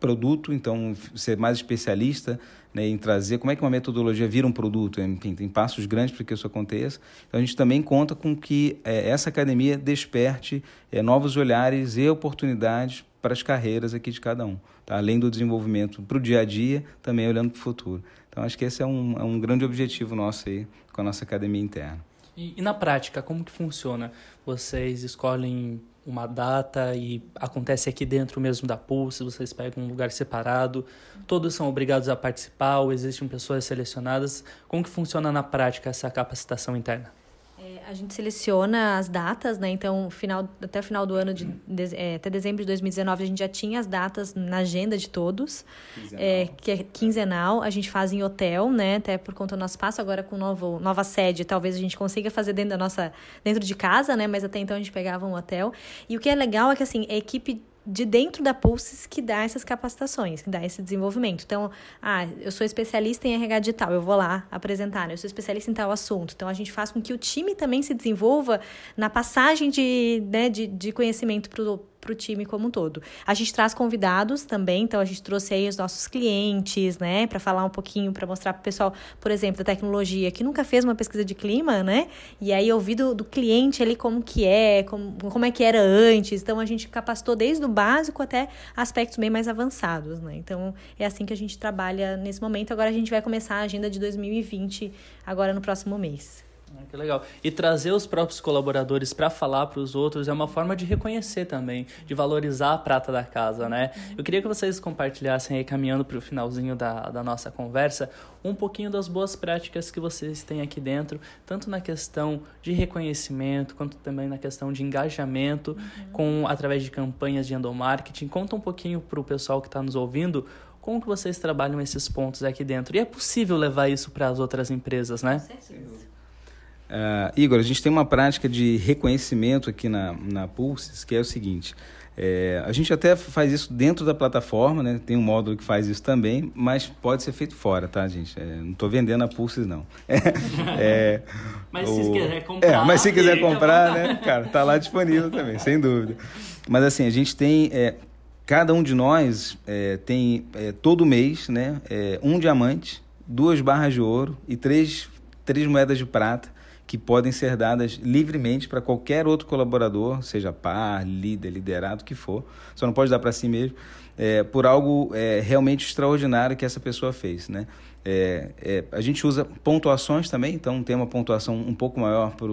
produto, 0.00 0.50
então 0.50 0.94
ser 1.14 1.36
mais 1.36 1.58
especialista 1.58 2.40
né, 2.72 2.86
em 2.86 2.96
trazer 2.96 3.36
como 3.36 3.50
é 3.50 3.56
que 3.56 3.60
uma 3.60 3.68
metodologia 3.68 4.26
vira 4.26 4.46
um 4.46 4.52
produto. 4.52 4.98
Enfim, 4.98 5.34
tem 5.34 5.46
passos 5.46 5.84
grandes 5.84 6.14
para 6.16 6.24
que 6.24 6.32
isso 6.32 6.46
aconteça. 6.46 6.98
Então 7.28 7.38
a 7.38 7.40
gente 7.42 7.54
também 7.54 7.82
conta 7.82 8.14
com 8.14 8.34
que 8.34 8.78
é, 8.82 9.10
essa 9.10 9.28
academia 9.28 9.76
desperte 9.76 10.64
é, 10.90 11.02
novos 11.02 11.36
olhares 11.36 11.98
e 11.98 12.08
oportunidades 12.08 13.04
para 13.20 13.34
as 13.34 13.42
carreiras 13.42 13.92
aqui 13.92 14.10
de 14.10 14.22
cada 14.22 14.46
um, 14.46 14.56
tá? 14.86 14.96
além 14.96 15.18
do 15.18 15.30
desenvolvimento 15.30 16.00
para 16.00 16.16
o 16.16 16.20
dia 16.20 16.40
a 16.40 16.44
dia, 16.46 16.82
também 17.02 17.28
olhando 17.28 17.50
para 17.50 17.58
o 17.58 17.60
futuro. 17.60 18.02
Então 18.30 18.42
acho 18.42 18.56
que 18.56 18.64
esse 18.64 18.82
é 18.82 18.86
um, 18.86 19.16
é 19.18 19.22
um 19.22 19.38
grande 19.38 19.66
objetivo 19.66 20.14
nosso 20.14 20.48
aí 20.48 20.66
com 21.00 21.02
a 21.02 21.04
nossa 21.04 21.24
academia 21.24 21.60
interna. 21.60 22.04
E, 22.36 22.54
e 22.56 22.62
na 22.62 22.74
prática, 22.74 23.22
como 23.22 23.42
que 23.42 23.50
funciona? 23.50 24.12
Vocês 24.44 25.02
escolhem 25.02 25.80
uma 26.06 26.26
data 26.26 26.94
e 26.94 27.22
acontece 27.34 27.88
aqui 27.88 28.04
dentro 28.04 28.40
mesmo 28.40 28.66
da 28.68 28.76
Pulse, 28.76 29.22
vocês 29.24 29.52
pegam 29.52 29.84
um 29.84 29.88
lugar 29.88 30.10
separado, 30.10 30.84
todos 31.26 31.54
são 31.54 31.68
obrigados 31.68 32.08
a 32.08 32.16
participar 32.16 32.80
ou 32.80 32.92
existem 32.92 33.26
pessoas 33.26 33.64
selecionadas? 33.64 34.44
Como 34.68 34.82
que 34.82 34.90
funciona 34.90 35.32
na 35.32 35.42
prática 35.42 35.90
essa 35.90 36.10
capacitação 36.10 36.76
interna? 36.76 37.19
A 37.90 37.92
gente 37.92 38.14
seleciona 38.14 38.98
as 38.98 39.08
datas, 39.08 39.58
né? 39.58 39.68
Então, 39.68 40.08
final, 40.10 40.48
até 40.62 40.78
o 40.78 40.82
final 40.82 41.04
do 41.04 41.16
ano, 41.16 41.34
de, 41.34 41.44
de 41.66 41.96
é, 41.96 42.14
até 42.14 42.30
dezembro 42.30 42.62
de 42.62 42.66
2019, 42.68 43.24
a 43.24 43.26
gente 43.26 43.38
já 43.40 43.48
tinha 43.48 43.80
as 43.80 43.86
datas 43.88 44.32
na 44.32 44.58
agenda 44.58 44.96
de 44.96 45.10
todos, 45.10 45.64
é, 46.12 46.48
que 46.58 46.70
é 46.70 46.76
quinzenal. 46.92 47.60
A 47.60 47.68
gente 47.68 47.90
faz 47.90 48.12
em 48.12 48.22
hotel, 48.22 48.70
né? 48.70 48.94
Até 48.94 49.18
por 49.18 49.34
conta 49.34 49.56
do 49.56 49.58
nosso 49.58 49.72
espaço, 49.72 50.00
agora 50.00 50.22
com 50.22 50.36
novo, 50.36 50.78
nova 50.78 51.02
sede, 51.02 51.44
talvez 51.44 51.74
a 51.74 51.78
gente 51.80 51.96
consiga 51.96 52.30
fazer 52.30 52.52
dentro 52.52 52.70
da 52.70 52.78
nossa, 52.78 53.12
dentro 53.42 53.64
de 53.64 53.74
casa, 53.74 54.14
né? 54.14 54.28
Mas 54.28 54.44
até 54.44 54.60
então 54.60 54.76
a 54.76 54.78
gente 54.78 54.92
pegava 54.92 55.26
um 55.26 55.34
hotel. 55.34 55.72
E 56.08 56.16
o 56.16 56.20
que 56.20 56.28
é 56.28 56.34
legal 56.36 56.70
é 56.70 56.76
que, 56.76 56.84
assim, 56.84 57.08
a 57.10 57.16
equipe 57.16 57.60
de 57.86 58.04
dentro 58.04 58.42
da 58.42 58.52
Pulses 58.52 59.06
que 59.06 59.22
dá 59.22 59.42
essas 59.42 59.64
capacitações, 59.64 60.42
que 60.42 60.50
dá 60.50 60.64
esse 60.64 60.82
desenvolvimento. 60.82 61.44
Então, 61.44 61.70
ah, 62.00 62.26
eu 62.40 62.52
sou 62.52 62.64
especialista 62.64 63.26
em 63.26 63.34
RH 63.34 63.58
digital, 63.60 63.92
eu 63.92 64.02
vou 64.02 64.16
lá 64.16 64.46
apresentar, 64.50 65.08
né? 65.08 65.14
eu 65.14 65.18
sou 65.18 65.26
especialista 65.26 65.70
em 65.70 65.74
tal 65.74 65.90
assunto. 65.90 66.34
Então, 66.34 66.48
a 66.48 66.52
gente 66.52 66.70
faz 66.70 66.92
com 66.92 67.00
que 67.00 67.12
o 67.12 67.18
time 67.18 67.54
também 67.54 67.82
se 67.82 67.94
desenvolva 67.94 68.60
na 68.96 69.08
passagem 69.08 69.70
de, 69.70 70.22
né, 70.26 70.48
de, 70.48 70.66
de 70.66 70.92
conhecimento 70.92 71.48
para 72.00 72.12
o 72.12 72.14
time 72.14 72.46
como 72.46 72.68
um 72.68 72.70
todo. 72.70 73.02
A 73.26 73.34
gente 73.34 73.52
traz 73.52 73.74
convidados 73.74 74.44
também, 74.44 74.84
então 74.84 75.00
a 75.00 75.04
gente 75.04 75.22
trouxe 75.22 75.54
aí 75.54 75.68
os 75.68 75.76
nossos 75.76 76.06
clientes, 76.06 76.98
né, 76.98 77.26
para 77.26 77.38
falar 77.38 77.64
um 77.64 77.70
pouquinho, 77.70 78.12
para 78.12 78.26
mostrar 78.26 78.52
para 78.52 78.60
o 78.60 78.62
pessoal, 78.62 78.92
por 79.20 79.30
exemplo, 79.30 79.58
da 79.58 79.64
tecnologia, 79.64 80.30
que 80.30 80.42
nunca 80.42 80.64
fez 80.64 80.84
uma 80.84 80.94
pesquisa 80.94 81.24
de 81.24 81.34
clima, 81.34 81.82
né, 81.82 82.08
e 82.40 82.52
aí 82.52 82.72
ouvir 82.72 82.94
do, 82.94 83.14
do 83.14 83.24
cliente 83.24 83.82
ali 83.82 83.94
como 83.94 84.22
que 84.22 84.44
é, 84.44 84.82
como, 84.84 85.16
como 85.30 85.44
é 85.44 85.50
que 85.50 85.62
era 85.62 85.80
antes. 85.80 86.42
Então 86.42 86.58
a 86.58 86.64
gente 86.64 86.88
capacitou 86.88 87.36
desde 87.36 87.64
o 87.64 87.68
básico 87.68 88.22
até 88.22 88.48
aspectos 88.76 89.18
bem 89.18 89.30
mais 89.30 89.48
avançados, 89.48 90.20
né. 90.20 90.36
Então 90.36 90.74
é 90.98 91.04
assim 91.04 91.26
que 91.26 91.32
a 91.32 91.36
gente 91.36 91.58
trabalha 91.58 92.16
nesse 92.16 92.40
momento. 92.40 92.72
Agora 92.72 92.88
a 92.88 92.92
gente 92.92 93.10
vai 93.10 93.20
começar 93.20 93.56
a 93.56 93.60
agenda 93.60 93.90
de 93.90 93.98
2020 93.98 94.92
agora 95.26 95.52
no 95.52 95.60
próximo 95.60 95.98
mês. 95.98 96.49
Ah, 96.76 96.84
que 96.88 96.96
legal. 96.96 97.24
E 97.42 97.50
trazer 97.50 97.90
os 97.90 98.06
próprios 98.06 98.40
colaboradores 98.40 99.12
para 99.12 99.28
falar 99.28 99.66
para 99.66 99.80
os 99.80 99.94
outros 99.94 100.28
é 100.28 100.32
uma 100.32 100.46
forma 100.46 100.76
de 100.76 100.84
reconhecer 100.84 101.44
também, 101.46 101.86
de 102.06 102.14
valorizar 102.14 102.74
a 102.74 102.78
prata 102.78 103.10
da 103.10 103.24
casa, 103.24 103.68
né? 103.68 103.90
Eu 104.16 104.22
queria 104.22 104.40
que 104.40 104.46
vocês 104.46 104.78
compartilhassem 104.78 105.56
aí, 105.58 105.64
caminhando 105.64 106.04
para 106.04 106.16
o 106.16 106.20
finalzinho 106.20 106.76
da, 106.76 107.10
da 107.10 107.24
nossa 107.24 107.50
conversa, 107.50 108.10
um 108.44 108.54
pouquinho 108.54 108.90
das 108.90 109.08
boas 109.08 109.34
práticas 109.34 109.90
que 109.90 109.98
vocês 109.98 110.42
têm 110.42 110.60
aqui 110.60 110.80
dentro, 110.80 111.20
tanto 111.44 111.68
na 111.68 111.80
questão 111.80 112.42
de 112.62 112.72
reconhecimento, 112.72 113.74
quanto 113.74 113.96
também 113.96 114.28
na 114.28 114.38
questão 114.38 114.72
de 114.72 114.82
engajamento, 114.84 115.72
uhum. 115.72 116.12
com 116.12 116.44
através 116.46 116.84
de 116.84 116.90
campanhas 116.90 117.46
de 117.46 117.54
endomarketing. 117.54 118.28
Conta 118.28 118.54
um 118.54 118.60
pouquinho 118.60 119.00
para 119.00 119.18
o 119.18 119.24
pessoal 119.24 119.60
que 119.60 119.68
está 119.68 119.82
nos 119.82 119.96
ouvindo 119.96 120.46
como 120.80 120.98
que 120.98 121.06
vocês 121.06 121.38
trabalham 121.38 121.78
esses 121.78 122.08
pontos 122.08 122.42
aqui 122.42 122.64
dentro? 122.64 122.96
E 122.96 122.98
é 122.98 123.04
possível 123.04 123.54
levar 123.56 123.88
isso 123.88 124.10
para 124.10 124.28
as 124.28 124.38
outras 124.38 124.70
empresas, 124.70 125.22
né? 125.22 125.38
Com 125.38 125.60
certeza. 125.60 126.09
Uh, 126.90 127.40
Igor, 127.40 127.58
a 127.60 127.62
gente 127.62 127.80
tem 127.80 127.90
uma 127.90 128.04
prática 128.04 128.48
de 128.48 128.76
reconhecimento 128.76 129.70
aqui 129.70 129.88
na, 129.88 130.12
na 130.12 130.48
Pulses, 130.48 131.04
que 131.04 131.14
é 131.14 131.20
o 131.20 131.24
seguinte. 131.24 131.74
É, 132.22 132.62
a 132.66 132.72
gente 132.72 132.92
até 132.92 133.14
faz 133.14 133.52
isso 133.52 133.72
dentro 133.72 134.04
da 134.04 134.12
plataforma, 134.12 134.82
né? 134.82 135.00
Tem 135.06 135.16
um 135.16 135.22
módulo 135.22 135.56
que 135.56 135.62
faz 135.62 135.86
isso 135.86 136.02
também, 136.02 136.52
mas 136.54 136.86
pode 136.86 137.22
ser 137.22 137.32
feito 137.32 137.54
fora, 137.54 137.86
tá, 137.86 138.06
gente? 138.08 138.38
É, 138.38 138.44
não 138.44 138.72
estou 138.72 138.90
vendendo 138.90 139.22
a 139.22 139.28
Pulses, 139.28 139.66
não. 139.66 139.86
É, 140.78 141.22
mas 141.70 141.88
o... 141.88 141.94
se 141.94 142.10
quiser 142.10 142.44
comprar... 142.44 142.68
É, 142.68 142.84
mas 142.84 143.00
se 143.00 143.12
quiser 143.12 143.40
comprar, 143.40 143.94
né? 143.94 144.20
Cara, 144.22 144.44
tá 144.46 144.62
lá 144.64 144.76
disponível 144.76 145.30
também, 145.30 145.58
sem 145.58 145.78
dúvida. 145.78 146.16
Mas 146.68 146.84
assim, 146.84 147.06
a 147.06 147.10
gente 147.10 147.34
tem... 147.34 147.70
É, 147.72 147.94
cada 148.44 148.74
um 148.74 148.82
de 148.82 148.94
nós 148.94 149.56
é, 149.66 149.96
tem 149.98 150.44
é, 150.54 150.72
todo 150.72 151.06
mês, 151.06 151.48
né? 151.48 151.80
um 152.22 152.38
diamante, 152.38 153.02
duas 153.26 153.60
barras 153.60 153.94
de 153.94 154.00
ouro 154.00 154.36
e 154.48 154.56
três, 154.56 155.08
três 155.44 155.66
moedas 155.66 155.96
de 155.96 156.04
prata 156.04 156.50
que 156.90 156.98
podem 156.98 157.30
ser 157.30 157.56
dadas 157.56 158.00
livremente 158.02 158.68
para 158.68 158.80
qualquer 158.80 159.24
outro 159.24 159.46
colaborador, 159.46 160.24
seja 160.24 160.52
par, 160.52 161.06
líder, 161.06 161.50
liderado, 161.50 162.02
que 162.02 162.16
for. 162.16 162.44
Só 162.74 162.84
não 162.84 162.92
pode 162.92 163.08
dar 163.08 163.20
para 163.20 163.30
si 163.30 163.48
mesmo, 163.48 163.76
é, 164.18 164.42
por 164.42 164.66
algo 164.66 165.08
é, 165.14 165.38
realmente 165.40 165.86
extraordinário 165.86 166.56
que 166.56 166.64
essa 166.64 166.80
pessoa 166.80 167.12
fez, 167.12 167.48
né? 167.48 167.68
É, 168.04 168.50
é, 168.60 168.84
a 168.90 169.00
gente 169.00 169.24
usa 169.24 169.44
pontuações 169.62 170.28
também, 170.28 170.52
então 170.52 170.82
tem 170.82 170.96
uma 170.96 171.06
pontuação 171.06 171.54
um 171.54 171.76
pouco 171.76 172.00
maior 172.00 172.34
para 172.34 172.50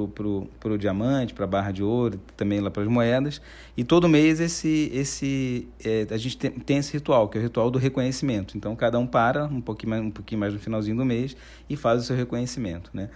o 0.72 0.78
diamante, 0.78 1.34
para 1.34 1.46
a 1.46 1.48
barra 1.48 1.72
de 1.72 1.82
ouro, 1.82 2.20
também 2.36 2.60
lá 2.60 2.70
para 2.70 2.84
as 2.84 2.88
moedas. 2.88 3.42
E 3.76 3.84
todo 3.84 4.08
mês 4.08 4.40
esse, 4.40 4.92
esse, 4.94 5.68
é, 5.84 6.06
a 6.12 6.18
gente 6.18 6.38
tem, 6.38 6.52
tem, 6.52 6.78
esse 6.78 6.94
ritual, 6.94 7.28
que 7.28 7.40
é 7.40 7.42
o 7.42 7.44
ritual 7.44 7.72
do 7.72 7.80
reconhecimento. 7.80 8.56
Então 8.56 8.76
cada 8.76 9.00
um 9.00 9.08
para 9.08 9.46
um 9.46 9.62
pouquinho 9.62 9.90
mais, 9.90 10.04
um 10.04 10.12
pouquinho 10.12 10.40
mais 10.40 10.54
no 10.54 10.60
finalzinho 10.60 10.96
do 10.96 11.06
mês 11.06 11.36
e 11.68 11.76
faz 11.76 12.04
o 12.04 12.06
seu 12.06 12.16
reconhecimento. 12.16 12.92
Né? 12.94 13.10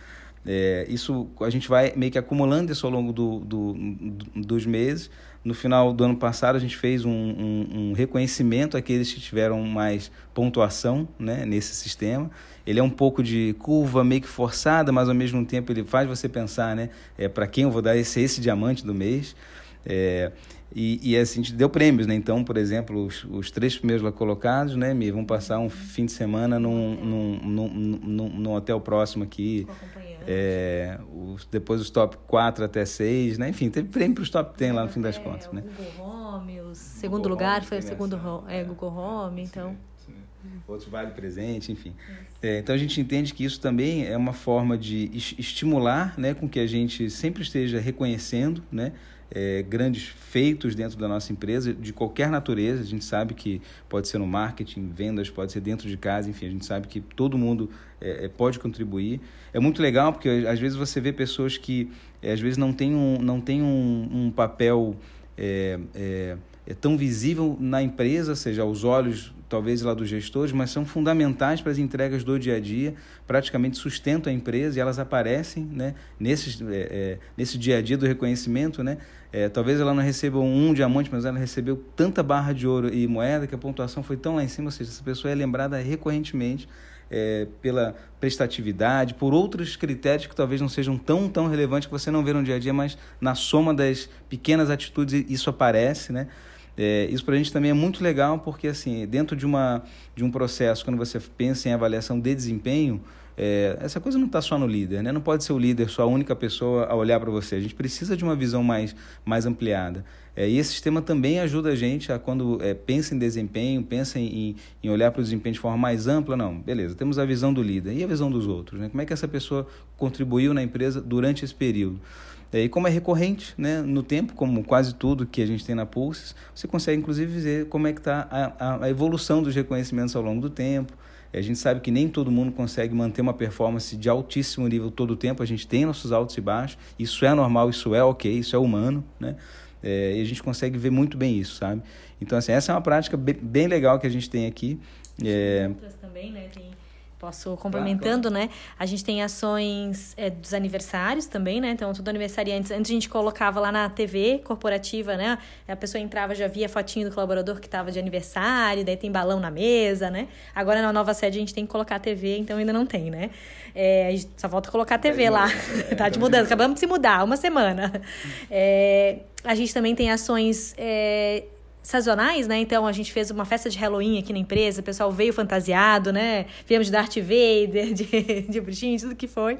É, 0.46 0.86
isso 0.90 1.28
a 1.42 1.50
gente 1.50 1.70
vai 1.70 1.94
meio 1.96 2.12
que 2.12 2.18
acumulando 2.18 2.72
isso 2.72 2.86
ao 2.86 2.92
longo 2.92 3.14
do, 3.14 3.40
do, 3.40 3.74
do, 3.74 4.42
dos 4.42 4.66
meses. 4.66 5.10
No 5.44 5.56
final 5.56 5.92
do 5.92 6.04
ano 6.04 6.16
passado, 6.16 6.56
a 6.56 6.60
gente 6.60 6.78
fez 6.78 7.04
um, 7.04 7.10
um, 7.10 7.68
um, 7.74 7.94
reconhecimento 7.94 8.78
àqueles 8.78 9.12
que 9.12 9.20
tiveram 9.20 9.62
mais 9.64 10.12
pontuação 10.34 11.08
né, 11.18 11.46
nesse 11.46 11.74
sistema. 11.74 12.30
Ele 12.66 12.80
é 12.80 12.84
um 12.84 12.90
pouco 12.90 13.24
de 13.24 13.56
curva 13.58 14.04
meio 14.04 14.22
que 14.22 14.28
forçada, 14.28 14.92
mas 14.92 15.10
ao 15.10 15.16
mesmo 15.16 15.44
tempo 15.44 15.72
ele 15.72 15.84
faz 15.84 16.08
você 16.08 16.30
pensar 16.30 16.76
né, 16.76 16.90
é, 17.18 17.28
para 17.28 17.48
quem 17.48 17.64
eu 17.64 17.72
vou 17.72 17.82
dar 17.82 17.98
esse, 17.98 18.20
esse 18.22 18.40
diamante 18.40 18.86
do 18.86 18.94
mês. 18.94 19.36
É, 19.84 20.32
e, 20.74 21.12
e 21.12 21.18
assim, 21.18 21.42
a 21.42 21.44
gente 21.44 21.54
deu 21.54 21.70
prêmios, 21.70 22.08
né? 22.08 22.16
Então, 22.16 22.44
por 22.44 22.56
exemplo, 22.56 23.06
os, 23.06 23.26
os 23.26 23.52
três 23.52 23.78
primeiros 23.78 24.04
lá 24.04 24.12
colocados, 24.12 24.76
né, 24.76 24.94
Mi, 24.94 25.12
vão 25.12 25.26
passar 25.26 25.60
um 25.60 25.70
fim 25.70 26.06
de 26.06 26.14
semana 26.14 26.60
num, 26.60 26.96
num, 26.96 27.40
num, 27.44 27.70
num, 27.70 28.30
num 28.30 28.54
hotel 28.54 28.80
próximo 28.80 29.24
aqui. 29.24 29.68
É, 30.28 31.00
os, 31.12 31.46
depois 31.46 31.82
os 31.82 31.90
top 31.90 32.16
4 32.28 32.64
até 32.64 32.86
6, 32.86 33.38
né? 33.38 33.50
Enfim, 33.50 33.70
teve 33.70 33.90
prêmio 33.90 34.16
para 34.16 34.22
os 34.22 34.30
top 34.30 34.58
10 34.58 34.74
lá 34.74 34.84
no 34.84 34.90
fim 34.90 35.02
das 35.02 35.18
é, 35.18 35.20
contas, 35.20 35.52
né? 35.52 35.64
Google 35.76 36.08
Home, 36.08 36.62
o 36.62 36.76
segundo 36.76 37.24
Google 37.24 37.32
lugar 37.32 37.58
Home, 37.58 37.68
foi 37.68 37.80
o 37.80 37.82
segundo 37.82 38.44
é, 38.48 38.64
Google 38.64 38.94
Home, 38.94 39.42
então... 39.42 39.76
Sim, 39.98 40.14
sim. 40.44 40.50
Outros 40.68 40.88
vale 40.90 41.12
presente, 41.12 41.72
enfim. 41.72 41.94
É, 42.42 42.60
então 42.60 42.74
a 42.74 42.78
gente 42.78 43.02
entende 43.02 43.34
que 43.34 43.44
isso 43.44 43.60
também 43.60 44.06
é 44.06 44.16
uma 44.16 44.34
forma 44.34 44.78
de 44.78 45.10
estimular, 45.38 46.14
né, 46.18 46.34
com 46.36 46.48
que 46.48 46.60
a 46.60 46.68
gente 46.68 47.10
sempre 47.10 47.42
esteja 47.42 47.80
reconhecendo, 47.80 48.64
né, 48.72 48.94
é, 49.34 49.64
grandes 49.64 50.04
feitos 50.04 50.76
dentro 50.76 50.98
da 50.98 51.08
nossa 51.08 51.32
empresa, 51.32 51.74
de 51.74 51.94
qualquer 51.94 52.30
natureza. 52.30 52.82
A 52.82 52.86
gente 52.86 53.06
sabe 53.06 53.34
que 53.34 53.62
pode 53.88 54.08
ser 54.08 54.18
no 54.18 54.28
marketing, 54.28 54.92
vendas, 54.94 55.30
pode 55.30 55.52
ser 55.52 55.62
dentro 55.62 55.88
de 55.88 55.98
casa, 55.98 56.30
enfim, 56.30 56.48
a 56.48 56.50
gente 56.50 56.66
sabe 56.66 56.88
que 56.88 57.00
todo 57.00 57.38
mundo 57.38 57.70
é, 58.00 58.26
é 58.26 58.28
pode 58.28 58.60
contribuir. 58.60 59.22
É 59.54 59.60
muito 59.60 59.82
legal 59.82 60.12
porque 60.12 60.30
às 60.48 60.60
vezes 60.60 60.78
você 60.78 61.00
vê 61.00 61.14
pessoas 61.14 61.58
que 61.58 61.90
é, 62.22 62.34
às 62.34 62.40
vezes 62.40 62.58
não 62.58 62.74
têm 62.74 62.94
um, 62.94 63.18
não 63.22 63.40
tem 63.40 63.62
um, 63.62 64.10
um 64.12 64.32
papel 64.32 64.96
é, 65.38 65.80
é, 65.96 66.38
é 66.68 66.74
tão 66.74 66.98
visível 66.98 67.58
na 67.60 67.82
empresa, 67.82 68.36
seja 68.36 68.62
aos 68.62 68.84
olhos 68.84 69.34
talvez 69.52 69.82
lá 69.82 69.94
dos 69.94 70.08
gestores, 70.08 70.54
mas 70.54 70.70
são 70.70 70.86
fundamentais 70.86 71.60
para 71.60 71.74
as 71.74 71.78
entregas 71.78 72.24
do 72.24 72.40
dia 72.40 72.56
a 72.56 72.60
dia, 72.60 72.96
praticamente 73.28 73.78
sustentam 73.78 74.32
a 74.32 74.36
empresa 74.36 74.80
e 74.80 74.82
elas 74.82 74.98
aparecem 74.98 75.66
né, 75.66 75.94
nesse, 76.18 76.64
é, 76.64 76.78
é, 76.80 77.20
nesse 77.36 77.58
dia 77.58 77.78
a 77.78 77.82
dia 77.82 77.98
do 77.98 78.06
reconhecimento. 78.06 78.82
Né? 78.82 78.98
É, 79.30 79.50
talvez 79.50 79.82
ela 79.82 79.94
não 79.94 80.02
receba 80.02 80.40
um 80.40 80.74
diamante, 80.74 81.10
mas 81.12 81.26
ela 81.26 81.38
recebeu 81.38 81.76
tanta 81.98 82.24
barra 82.24 82.54
de 82.54 82.66
ouro 82.66 82.94
e 82.94 83.06
moeda 83.08 83.46
que 83.46 83.54
a 83.54 83.58
pontuação 83.58 84.02
foi 84.02 84.16
tão 84.16 84.36
lá 84.36 84.44
em 84.44 84.48
cima, 84.48 84.68
ou 84.68 84.72
seja, 84.72 84.90
essa 84.90 85.04
pessoa 85.04 85.30
é 85.30 85.36
lembrada 85.36 85.78
recorrentemente 85.78 86.70
é, 87.10 87.46
pela 87.62 87.94
prestatividade, 88.22 89.16
por 89.16 89.34
outros 89.34 89.76
critérios 89.76 90.28
que 90.28 90.36
talvez 90.36 90.62
não 90.62 90.70
sejam 90.70 90.98
tão, 90.98 91.28
tão 91.28 91.50
relevantes 91.50 91.88
que 91.88 91.92
você 91.92 92.10
não 92.10 92.24
vê 92.24 92.32
no 92.32 92.42
dia 92.42 92.56
a 92.56 92.60
dia, 92.60 92.74
mas 92.74 92.98
na 93.20 93.36
soma 93.36 93.74
das 93.74 94.10
pequenas 94.30 94.70
atitudes 94.70 95.26
isso 95.30 95.50
aparece, 95.50 96.14
né? 96.14 96.30
É, 96.78 97.08
isso 97.12 97.24
para 97.26 97.36
a 97.36 97.38
gente 97.38 97.52
também 97.52 97.72
é 97.72 97.74
muito 97.74 98.02
legal 98.02 98.40
porque 98.40 98.68
assim 98.68 99.06
dentro 99.06 99.36
de 99.36 99.46
uma 99.46 99.84
de 100.16 100.24
um 100.24 100.32
processo 100.32 100.86
quando 100.86 100.96
você 100.96 101.20
pensa 101.20 101.68
em 101.68 101.74
avaliação 101.74 102.18
de 102.18 102.34
desempenho 102.34 103.02
é, 103.38 103.78
essa 103.82 104.00
coisa 104.00 104.18
não 104.18 104.28
está 104.28 104.42
só 104.42 104.58
no 104.58 104.68
líder, 104.68 105.02
né? 105.02 105.12
Não 105.12 105.22
pode 105.22 105.44
ser 105.44 105.54
o 105.54 105.58
líder 105.58 105.90
só 105.90 106.04
a 106.04 106.06
única 106.06 106.36
pessoa 106.36 106.86
a 106.86 106.96
olhar 106.96 107.20
para 107.20 107.32
você. 107.32 107.56
A 107.56 107.60
gente 107.60 107.74
precisa 107.74 108.16
de 108.16 108.24
uma 108.24 108.36
visão 108.36 108.64
mais, 108.64 108.96
mais 109.26 109.46
ampliada. 109.46 110.06
É, 110.36 110.48
e 110.48 110.58
esse 110.58 110.72
sistema 110.72 111.02
também 111.02 111.40
ajuda 111.40 111.70
a 111.70 111.76
gente 111.76 112.12
a, 112.12 112.20
quando 112.20 112.62
é, 112.62 112.74
pensa 112.74 113.16
em 113.16 113.18
desempenho, 113.18 113.84
pensa 113.84 114.20
em, 114.20 114.56
em 114.82 114.90
olhar 114.90 115.12
para 115.12 115.20
o 115.20 115.24
desempenho 115.24 115.54
de 115.54 115.60
forma 115.60 115.78
mais 115.78 116.08
ampla. 116.08 116.38
Não, 116.38 116.60
beleza, 116.60 116.96
temos 116.96 117.18
a 117.18 117.26
visão 117.26 117.54
do 117.54 117.64
líder. 117.64 117.94
E 117.94 118.04
a 118.04 118.08
visão 118.08 118.30
dos 118.30 118.48
outros? 118.48 118.80
Né? 118.80 118.90
Como 118.90 119.02
é 119.02 119.06
que 119.06 119.14
essa 119.14 119.28
pessoa 119.28 119.68
contribuiu 119.98 120.54
na 120.54 120.62
empresa 120.62 121.02
durante 121.02 121.44
esse 121.44 121.56
período? 121.56 122.00
É, 122.54 122.64
e 122.64 122.70
como 122.70 122.88
é 122.88 122.92
recorrente 122.92 123.54
né, 123.58 123.82
no 123.82 124.04
tempo, 124.04 124.34
como 124.34 124.64
quase 124.64 124.94
tudo 124.94 125.26
que 125.26 125.42
a 125.42 125.46
gente 125.46 125.66
tem 125.66 125.74
na 125.74 125.86
Pulses, 125.86 126.36
você 126.54 126.68
consegue 126.68 127.00
inclusive 127.00 127.40
ver 127.40 127.66
como 127.68 127.88
é 127.88 127.94
que 127.94 128.00
está 128.00 128.28
a, 128.30 128.84
a, 128.84 128.90
evolução 128.90 129.42
dos 129.42 129.56
reconhecimentos 129.56 130.16
ao 130.16 130.22
longo 130.22 130.42
do 130.42 130.50
tempo. 130.50 130.94
A 131.34 131.40
gente 131.40 131.58
sabe 131.58 131.80
que 131.80 131.90
nem 131.90 132.10
todo 132.10 132.30
mundo 132.30 132.52
consegue 132.52 132.94
manter 132.94 133.22
uma 133.22 133.34
performance 133.34 133.96
de 133.96 134.10
altíssimo 134.10 134.68
nível 134.68 134.92
todo 134.92 135.12
o 135.12 135.16
tempo, 135.16 135.42
a 135.42 135.46
gente 135.46 135.66
tem 135.66 135.86
nossos 135.86 136.12
altos 136.12 136.38
e 136.38 136.42
baixos, 136.42 136.78
isso 137.00 137.24
é 137.24 137.34
normal, 137.34 137.70
isso 137.70 137.96
é 137.96 138.04
ok, 138.04 138.30
isso 138.30 138.54
é 138.54 138.60
humano, 138.60 139.02
né? 139.18 139.38
É, 139.82 140.18
e 140.18 140.22
a 140.22 140.26
gente 140.26 140.44
consegue 140.44 140.78
ver 140.78 140.92
muito 140.92 141.18
bem 141.18 141.40
isso, 141.40 141.56
sabe? 141.56 141.82
Então, 142.20 142.38
assim, 142.38 142.52
essa 142.52 142.74
é 142.74 142.76
uma 142.76 142.82
prática 142.82 143.16
bem, 143.16 143.36
bem 143.42 143.68
legal 143.68 143.98
que 143.98 144.06
a 144.06 144.10
gente 144.10 144.30
tem 144.30 144.46
aqui. 144.46 144.78
É... 145.24 145.68
Outras 145.70 145.96
também, 145.96 146.32
né? 146.32 146.48
Tem 146.54 146.70
Posso 147.22 147.56
complementando, 147.56 148.30
claro, 148.30 148.48
claro. 148.48 148.48
né? 148.48 148.50
A 148.80 148.86
gente 148.88 149.06
tem 149.06 149.22
ações 149.22 150.16
é, 150.18 150.28
dos 150.28 150.56
aniversários 150.56 151.28
também, 151.28 151.62
né? 151.62 151.70
Então, 151.70 151.94
todo 151.94 152.08
aniversariante, 152.10 152.74
antes 152.74 152.90
a 152.90 152.94
gente 152.96 153.08
colocava 153.08 153.60
lá 153.60 153.72
na 153.72 153.88
TV 153.92 154.42
corporativa, 154.44 155.16
né? 155.16 155.38
A 155.68 155.76
pessoa 155.76 156.02
entrava, 156.02 156.34
já 156.34 156.48
via 156.48 156.68
fotinho 156.68 157.08
do 157.08 157.14
colaborador 157.14 157.60
que 157.60 157.68
estava 157.68 157.92
de 157.92 158.00
aniversário, 158.00 158.84
daí 158.84 158.98
tem 158.98 159.12
balão 159.12 159.40
na 159.40 159.52
mesa, 159.52 160.10
né? 160.10 160.30
Agora 160.56 160.82
na 160.82 160.92
nova 160.92 161.14
sede 161.14 161.38
a 161.38 161.42
gente 161.42 161.54
tem 161.54 161.64
que 161.64 161.72
colocar 161.72 161.98
a 161.98 162.00
TV, 162.00 162.40
então 162.40 162.58
ainda 162.58 162.74
não 162.74 162.88
tem, 162.88 163.12
né? 163.12 163.30
É, 163.76 164.08
a 164.08 164.12
gente 164.12 164.28
só 164.36 164.48
volta 164.48 164.70
a 164.70 164.72
colocar 164.72 164.96
a 164.96 164.98
TV 164.98 165.30
lá. 165.30 165.48
É, 165.92 165.96
tá 165.96 166.10
de 166.10 166.18
mudança, 166.18 166.46
acabamos 166.46 166.74
de 166.76 166.80
se 166.80 166.88
mudar, 166.88 167.24
uma 167.24 167.38
semana. 167.38 168.02
É, 168.50 169.20
a 169.44 169.54
gente 169.54 169.72
também 169.72 169.94
tem 169.94 170.10
ações 170.10 170.74
é, 170.76 171.44
sazonais, 171.84 172.48
né? 172.48 172.60
Então 172.60 172.86
a 172.86 172.92
gente 172.92 173.12
fez 173.12 173.32
uma 173.32 173.44
festa 173.44 173.70
de 173.70 173.78
Halloween 173.78 174.20
aqui 174.20 174.32
na 174.32 174.40
empresa, 174.40 174.82
o 174.82 174.84
pessoal 174.84 175.12
veio 175.12 175.34
fantasiado, 175.34 176.12
né? 176.14 176.46
Viemos 176.68 176.88
de 176.88 176.92
Darth 176.94 177.16
Vader, 177.18 177.94
de, 177.94 178.42
de 178.42 178.62
bruxinho, 178.62 179.00
tudo 179.00 179.16
que 179.16 179.28
foi. 179.28 179.58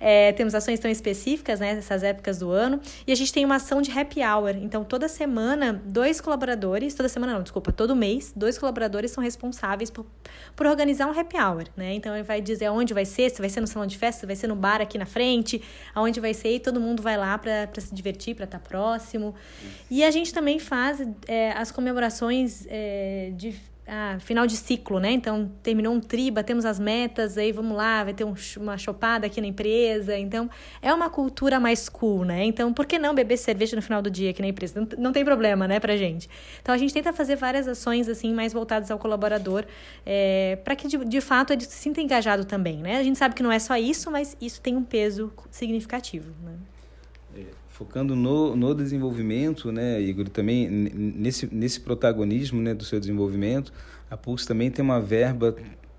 É, 0.00 0.32
temos 0.32 0.54
ações 0.54 0.78
tão 0.78 0.90
específicas, 0.90 1.58
né? 1.58 1.74
Nessas 1.74 2.02
épocas 2.02 2.38
do 2.38 2.50
ano. 2.50 2.80
E 3.06 3.12
a 3.12 3.14
gente 3.14 3.32
tem 3.32 3.44
uma 3.44 3.56
ação 3.56 3.82
de 3.82 3.90
happy 3.90 4.20
hour. 4.20 4.56
Então 4.62 4.84
toda 4.84 5.08
semana, 5.08 5.82
dois 5.84 6.20
colaboradores, 6.20 6.94
toda 6.94 7.08
semana 7.08 7.34
não, 7.34 7.42
desculpa, 7.42 7.72
todo 7.72 7.96
mês, 7.96 8.32
dois 8.36 8.56
colaboradores 8.56 9.10
são 9.10 9.22
responsáveis 9.22 9.90
por, 9.90 10.06
por 10.54 10.66
organizar 10.66 11.06
um 11.06 11.18
happy 11.18 11.36
hour, 11.36 11.64
né? 11.76 11.94
Então 11.94 12.14
ele 12.14 12.22
vai 12.22 12.40
dizer 12.40 12.66
aonde 12.66 12.94
vai 12.94 13.04
ser, 13.04 13.30
se 13.30 13.40
vai 13.40 13.50
ser 13.50 13.60
no 13.60 13.66
salão 13.66 13.86
de 13.86 13.98
festa, 13.98 14.20
se 14.20 14.26
vai 14.26 14.36
ser 14.36 14.46
no 14.46 14.54
bar 14.54 14.80
aqui 14.80 14.96
na 14.96 15.06
frente, 15.06 15.60
aonde 15.94 16.20
vai 16.20 16.34
ser, 16.34 16.54
e 16.54 16.60
todo 16.60 16.80
mundo 16.80 17.02
vai 17.02 17.16
lá 17.16 17.36
para 17.36 17.68
se 17.78 17.92
divertir, 17.92 18.36
para 18.36 18.44
estar 18.44 18.58
tá 18.58 18.68
próximo. 18.68 19.34
E 19.90 20.04
a 20.04 20.10
gente 20.10 20.32
também 20.32 20.58
faz 20.58 21.00
é, 21.26 21.63
as 21.64 21.72
comemorações 21.72 22.66
é, 22.68 23.32
de 23.34 23.58
ah, 23.86 24.16
final 24.20 24.46
de 24.46 24.56
ciclo, 24.56 24.98
né? 24.98 25.12
Então, 25.12 25.50
terminou 25.62 25.94
um 25.94 26.00
tri, 26.00 26.30
batemos 26.30 26.64
as 26.64 26.78
metas, 26.78 27.36
aí 27.36 27.52
vamos 27.52 27.76
lá, 27.76 28.04
vai 28.04 28.14
ter 28.14 28.24
um, 28.24 28.34
uma 28.58 28.78
chopada 28.78 29.26
aqui 29.26 29.40
na 29.40 29.46
empresa. 29.46 30.16
Então, 30.16 30.48
é 30.80 30.92
uma 30.92 31.10
cultura 31.10 31.60
mais 31.60 31.88
cool, 31.88 32.24
né? 32.24 32.44
Então, 32.44 32.72
por 32.72 32.86
que 32.86 32.98
não 32.98 33.14
beber 33.14 33.36
cerveja 33.36 33.76
no 33.76 33.82
final 33.82 34.00
do 34.00 34.10
dia 34.10 34.30
aqui 34.30 34.40
na 34.40 34.48
empresa? 34.48 34.80
Não, 34.80 34.88
não 34.98 35.12
tem 35.12 35.24
problema, 35.24 35.68
né, 35.68 35.80
pra 35.80 35.96
gente. 35.96 36.28
Então, 36.62 36.74
a 36.74 36.78
gente 36.78 36.94
tenta 36.94 37.12
fazer 37.12 37.36
várias 37.36 37.68
ações, 37.68 38.08
assim, 38.08 38.32
mais 38.32 38.52
voltadas 38.52 38.90
ao 38.90 38.98
colaborador, 38.98 39.64
é, 40.04 40.58
para 40.64 40.74
que, 40.76 40.88
de, 40.88 40.98
de 41.04 41.20
fato, 41.20 41.52
ele 41.52 41.62
se 41.62 41.76
sinta 41.76 42.00
engajado 42.00 42.44
também, 42.44 42.78
né? 42.78 42.98
A 42.98 43.02
gente 43.02 43.18
sabe 43.18 43.34
que 43.34 43.42
não 43.42 43.52
é 43.52 43.58
só 43.58 43.76
isso, 43.76 44.10
mas 44.10 44.36
isso 44.40 44.60
tem 44.60 44.76
um 44.76 44.84
peso 44.84 45.32
significativo, 45.50 46.32
né? 46.42 46.54
Focando 47.74 48.14
no, 48.14 48.54
no 48.54 48.72
desenvolvimento, 48.72 49.72
né, 49.72 50.00
Igor, 50.00 50.28
também 50.28 50.68
nesse, 50.68 51.52
nesse 51.52 51.80
protagonismo 51.80 52.62
né, 52.62 52.72
do 52.72 52.84
seu 52.84 53.00
desenvolvimento, 53.00 53.72
a 54.08 54.16
Pulse 54.16 54.46
também 54.46 54.70
tem 54.70 54.84
uma 54.84 55.00
verba 55.00 55.56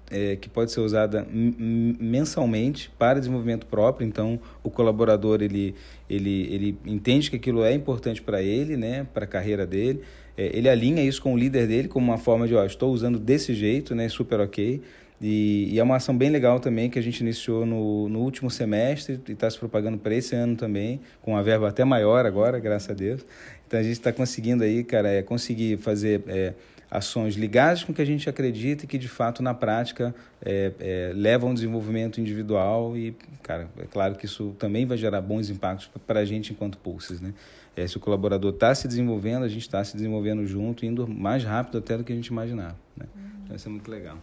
é, 0.09 0.37
que 0.37 0.47
pode 0.47 0.71
ser 0.71 0.79
usada 0.79 1.27
mensalmente 1.29 2.89
para 2.97 3.19
desenvolvimento 3.19 3.65
próprio. 3.65 4.07
Então, 4.07 4.39
o 4.63 4.69
colaborador 4.69 5.41
ele, 5.41 5.75
ele, 6.09 6.47
ele 6.49 6.77
entende 6.85 7.29
que 7.29 7.35
aquilo 7.35 7.61
é 7.61 7.73
importante 7.73 8.21
para 8.21 8.41
ele, 8.41 8.77
né, 8.77 9.05
para 9.13 9.25
a 9.25 9.27
carreira 9.27 9.67
dele. 9.67 10.01
É, 10.37 10.57
ele 10.57 10.69
alinha 10.69 11.03
isso 11.03 11.21
com 11.21 11.33
o 11.33 11.37
líder 11.37 11.67
dele 11.67 11.89
como 11.89 12.05
uma 12.09 12.17
forma 12.17 12.47
de, 12.47 12.55
ó, 12.55 12.63
estou 12.65 12.93
usando 12.93 13.19
desse 13.19 13.53
jeito, 13.53 13.93
né, 13.93 14.07
super 14.07 14.39
ok. 14.39 14.81
E, 15.27 15.73
e, 15.73 15.79
é 15.79 15.83
uma 15.83 15.95
ação 15.95 16.15
bem 16.15 16.29
legal 16.29 16.59
também 16.59 16.87
que 16.87 16.99
a 16.99 17.01
gente 17.01 17.19
iniciou 17.21 17.65
no, 17.65 18.07
no 18.07 18.19
último 18.19 18.51
semestre 18.51 19.19
e 19.27 19.31
está 19.31 19.49
se 19.49 19.57
propagando 19.57 19.97
para 19.97 20.13
esse 20.13 20.35
ano 20.35 20.55
também, 20.55 21.01
com 21.19 21.31
uma 21.31 21.41
verba 21.41 21.67
até 21.67 21.83
maior 21.83 22.27
agora, 22.27 22.59
graças 22.59 22.91
a 22.91 22.93
Deus. 22.93 23.25
Então 23.65 23.79
a 23.79 23.81
gente 23.81 23.93
está 23.93 24.13
conseguindo 24.13 24.63
aí, 24.63 24.83
cara, 24.83 25.09
é 25.09 25.23
conseguir 25.23 25.77
fazer 25.77 26.21
é, 26.27 26.53
ações 26.91 27.33
ligadas 27.33 27.83
com 27.83 27.91
o 27.91 27.95
que 27.95 28.03
a 28.03 28.05
gente 28.05 28.29
acredita 28.29 28.85
e 28.85 28.87
que 28.87 28.99
de 28.99 29.07
fato 29.07 29.41
na 29.41 29.55
prática 29.55 30.13
é, 30.45 30.71
é, 30.79 31.11
levam 31.15 31.49
ao 31.49 31.55
desenvolvimento 31.55 32.21
individual 32.21 32.95
e, 32.95 33.17
cara, 33.41 33.67
é 33.79 33.85
claro 33.85 34.13
que 34.13 34.27
isso 34.27 34.55
também 34.59 34.85
vai 34.85 34.95
gerar 34.95 35.21
bons 35.21 35.49
impactos 35.49 35.89
para 36.05 36.19
a 36.19 36.25
gente 36.25 36.53
enquanto 36.53 36.77
Pulses, 36.77 37.19
né? 37.19 37.33
É, 37.75 37.87
se 37.87 37.97
o 37.97 37.99
colaborador 37.99 38.53
está 38.53 38.75
se 38.75 38.87
desenvolvendo, 38.87 39.41
a 39.41 39.49
gente 39.49 39.63
está 39.63 39.83
se 39.83 39.95
desenvolvendo 39.95 40.45
junto, 40.45 40.85
indo 40.85 41.07
mais 41.07 41.43
rápido 41.43 41.79
até 41.79 41.97
do 41.97 42.03
que 42.03 42.13
a 42.13 42.15
gente 42.15 42.27
imaginava, 42.27 42.77
né? 42.95 43.07
Então 43.43 43.55
isso 43.55 43.67
é 43.67 43.71
muito 43.71 43.89
legal. 43.89 44.19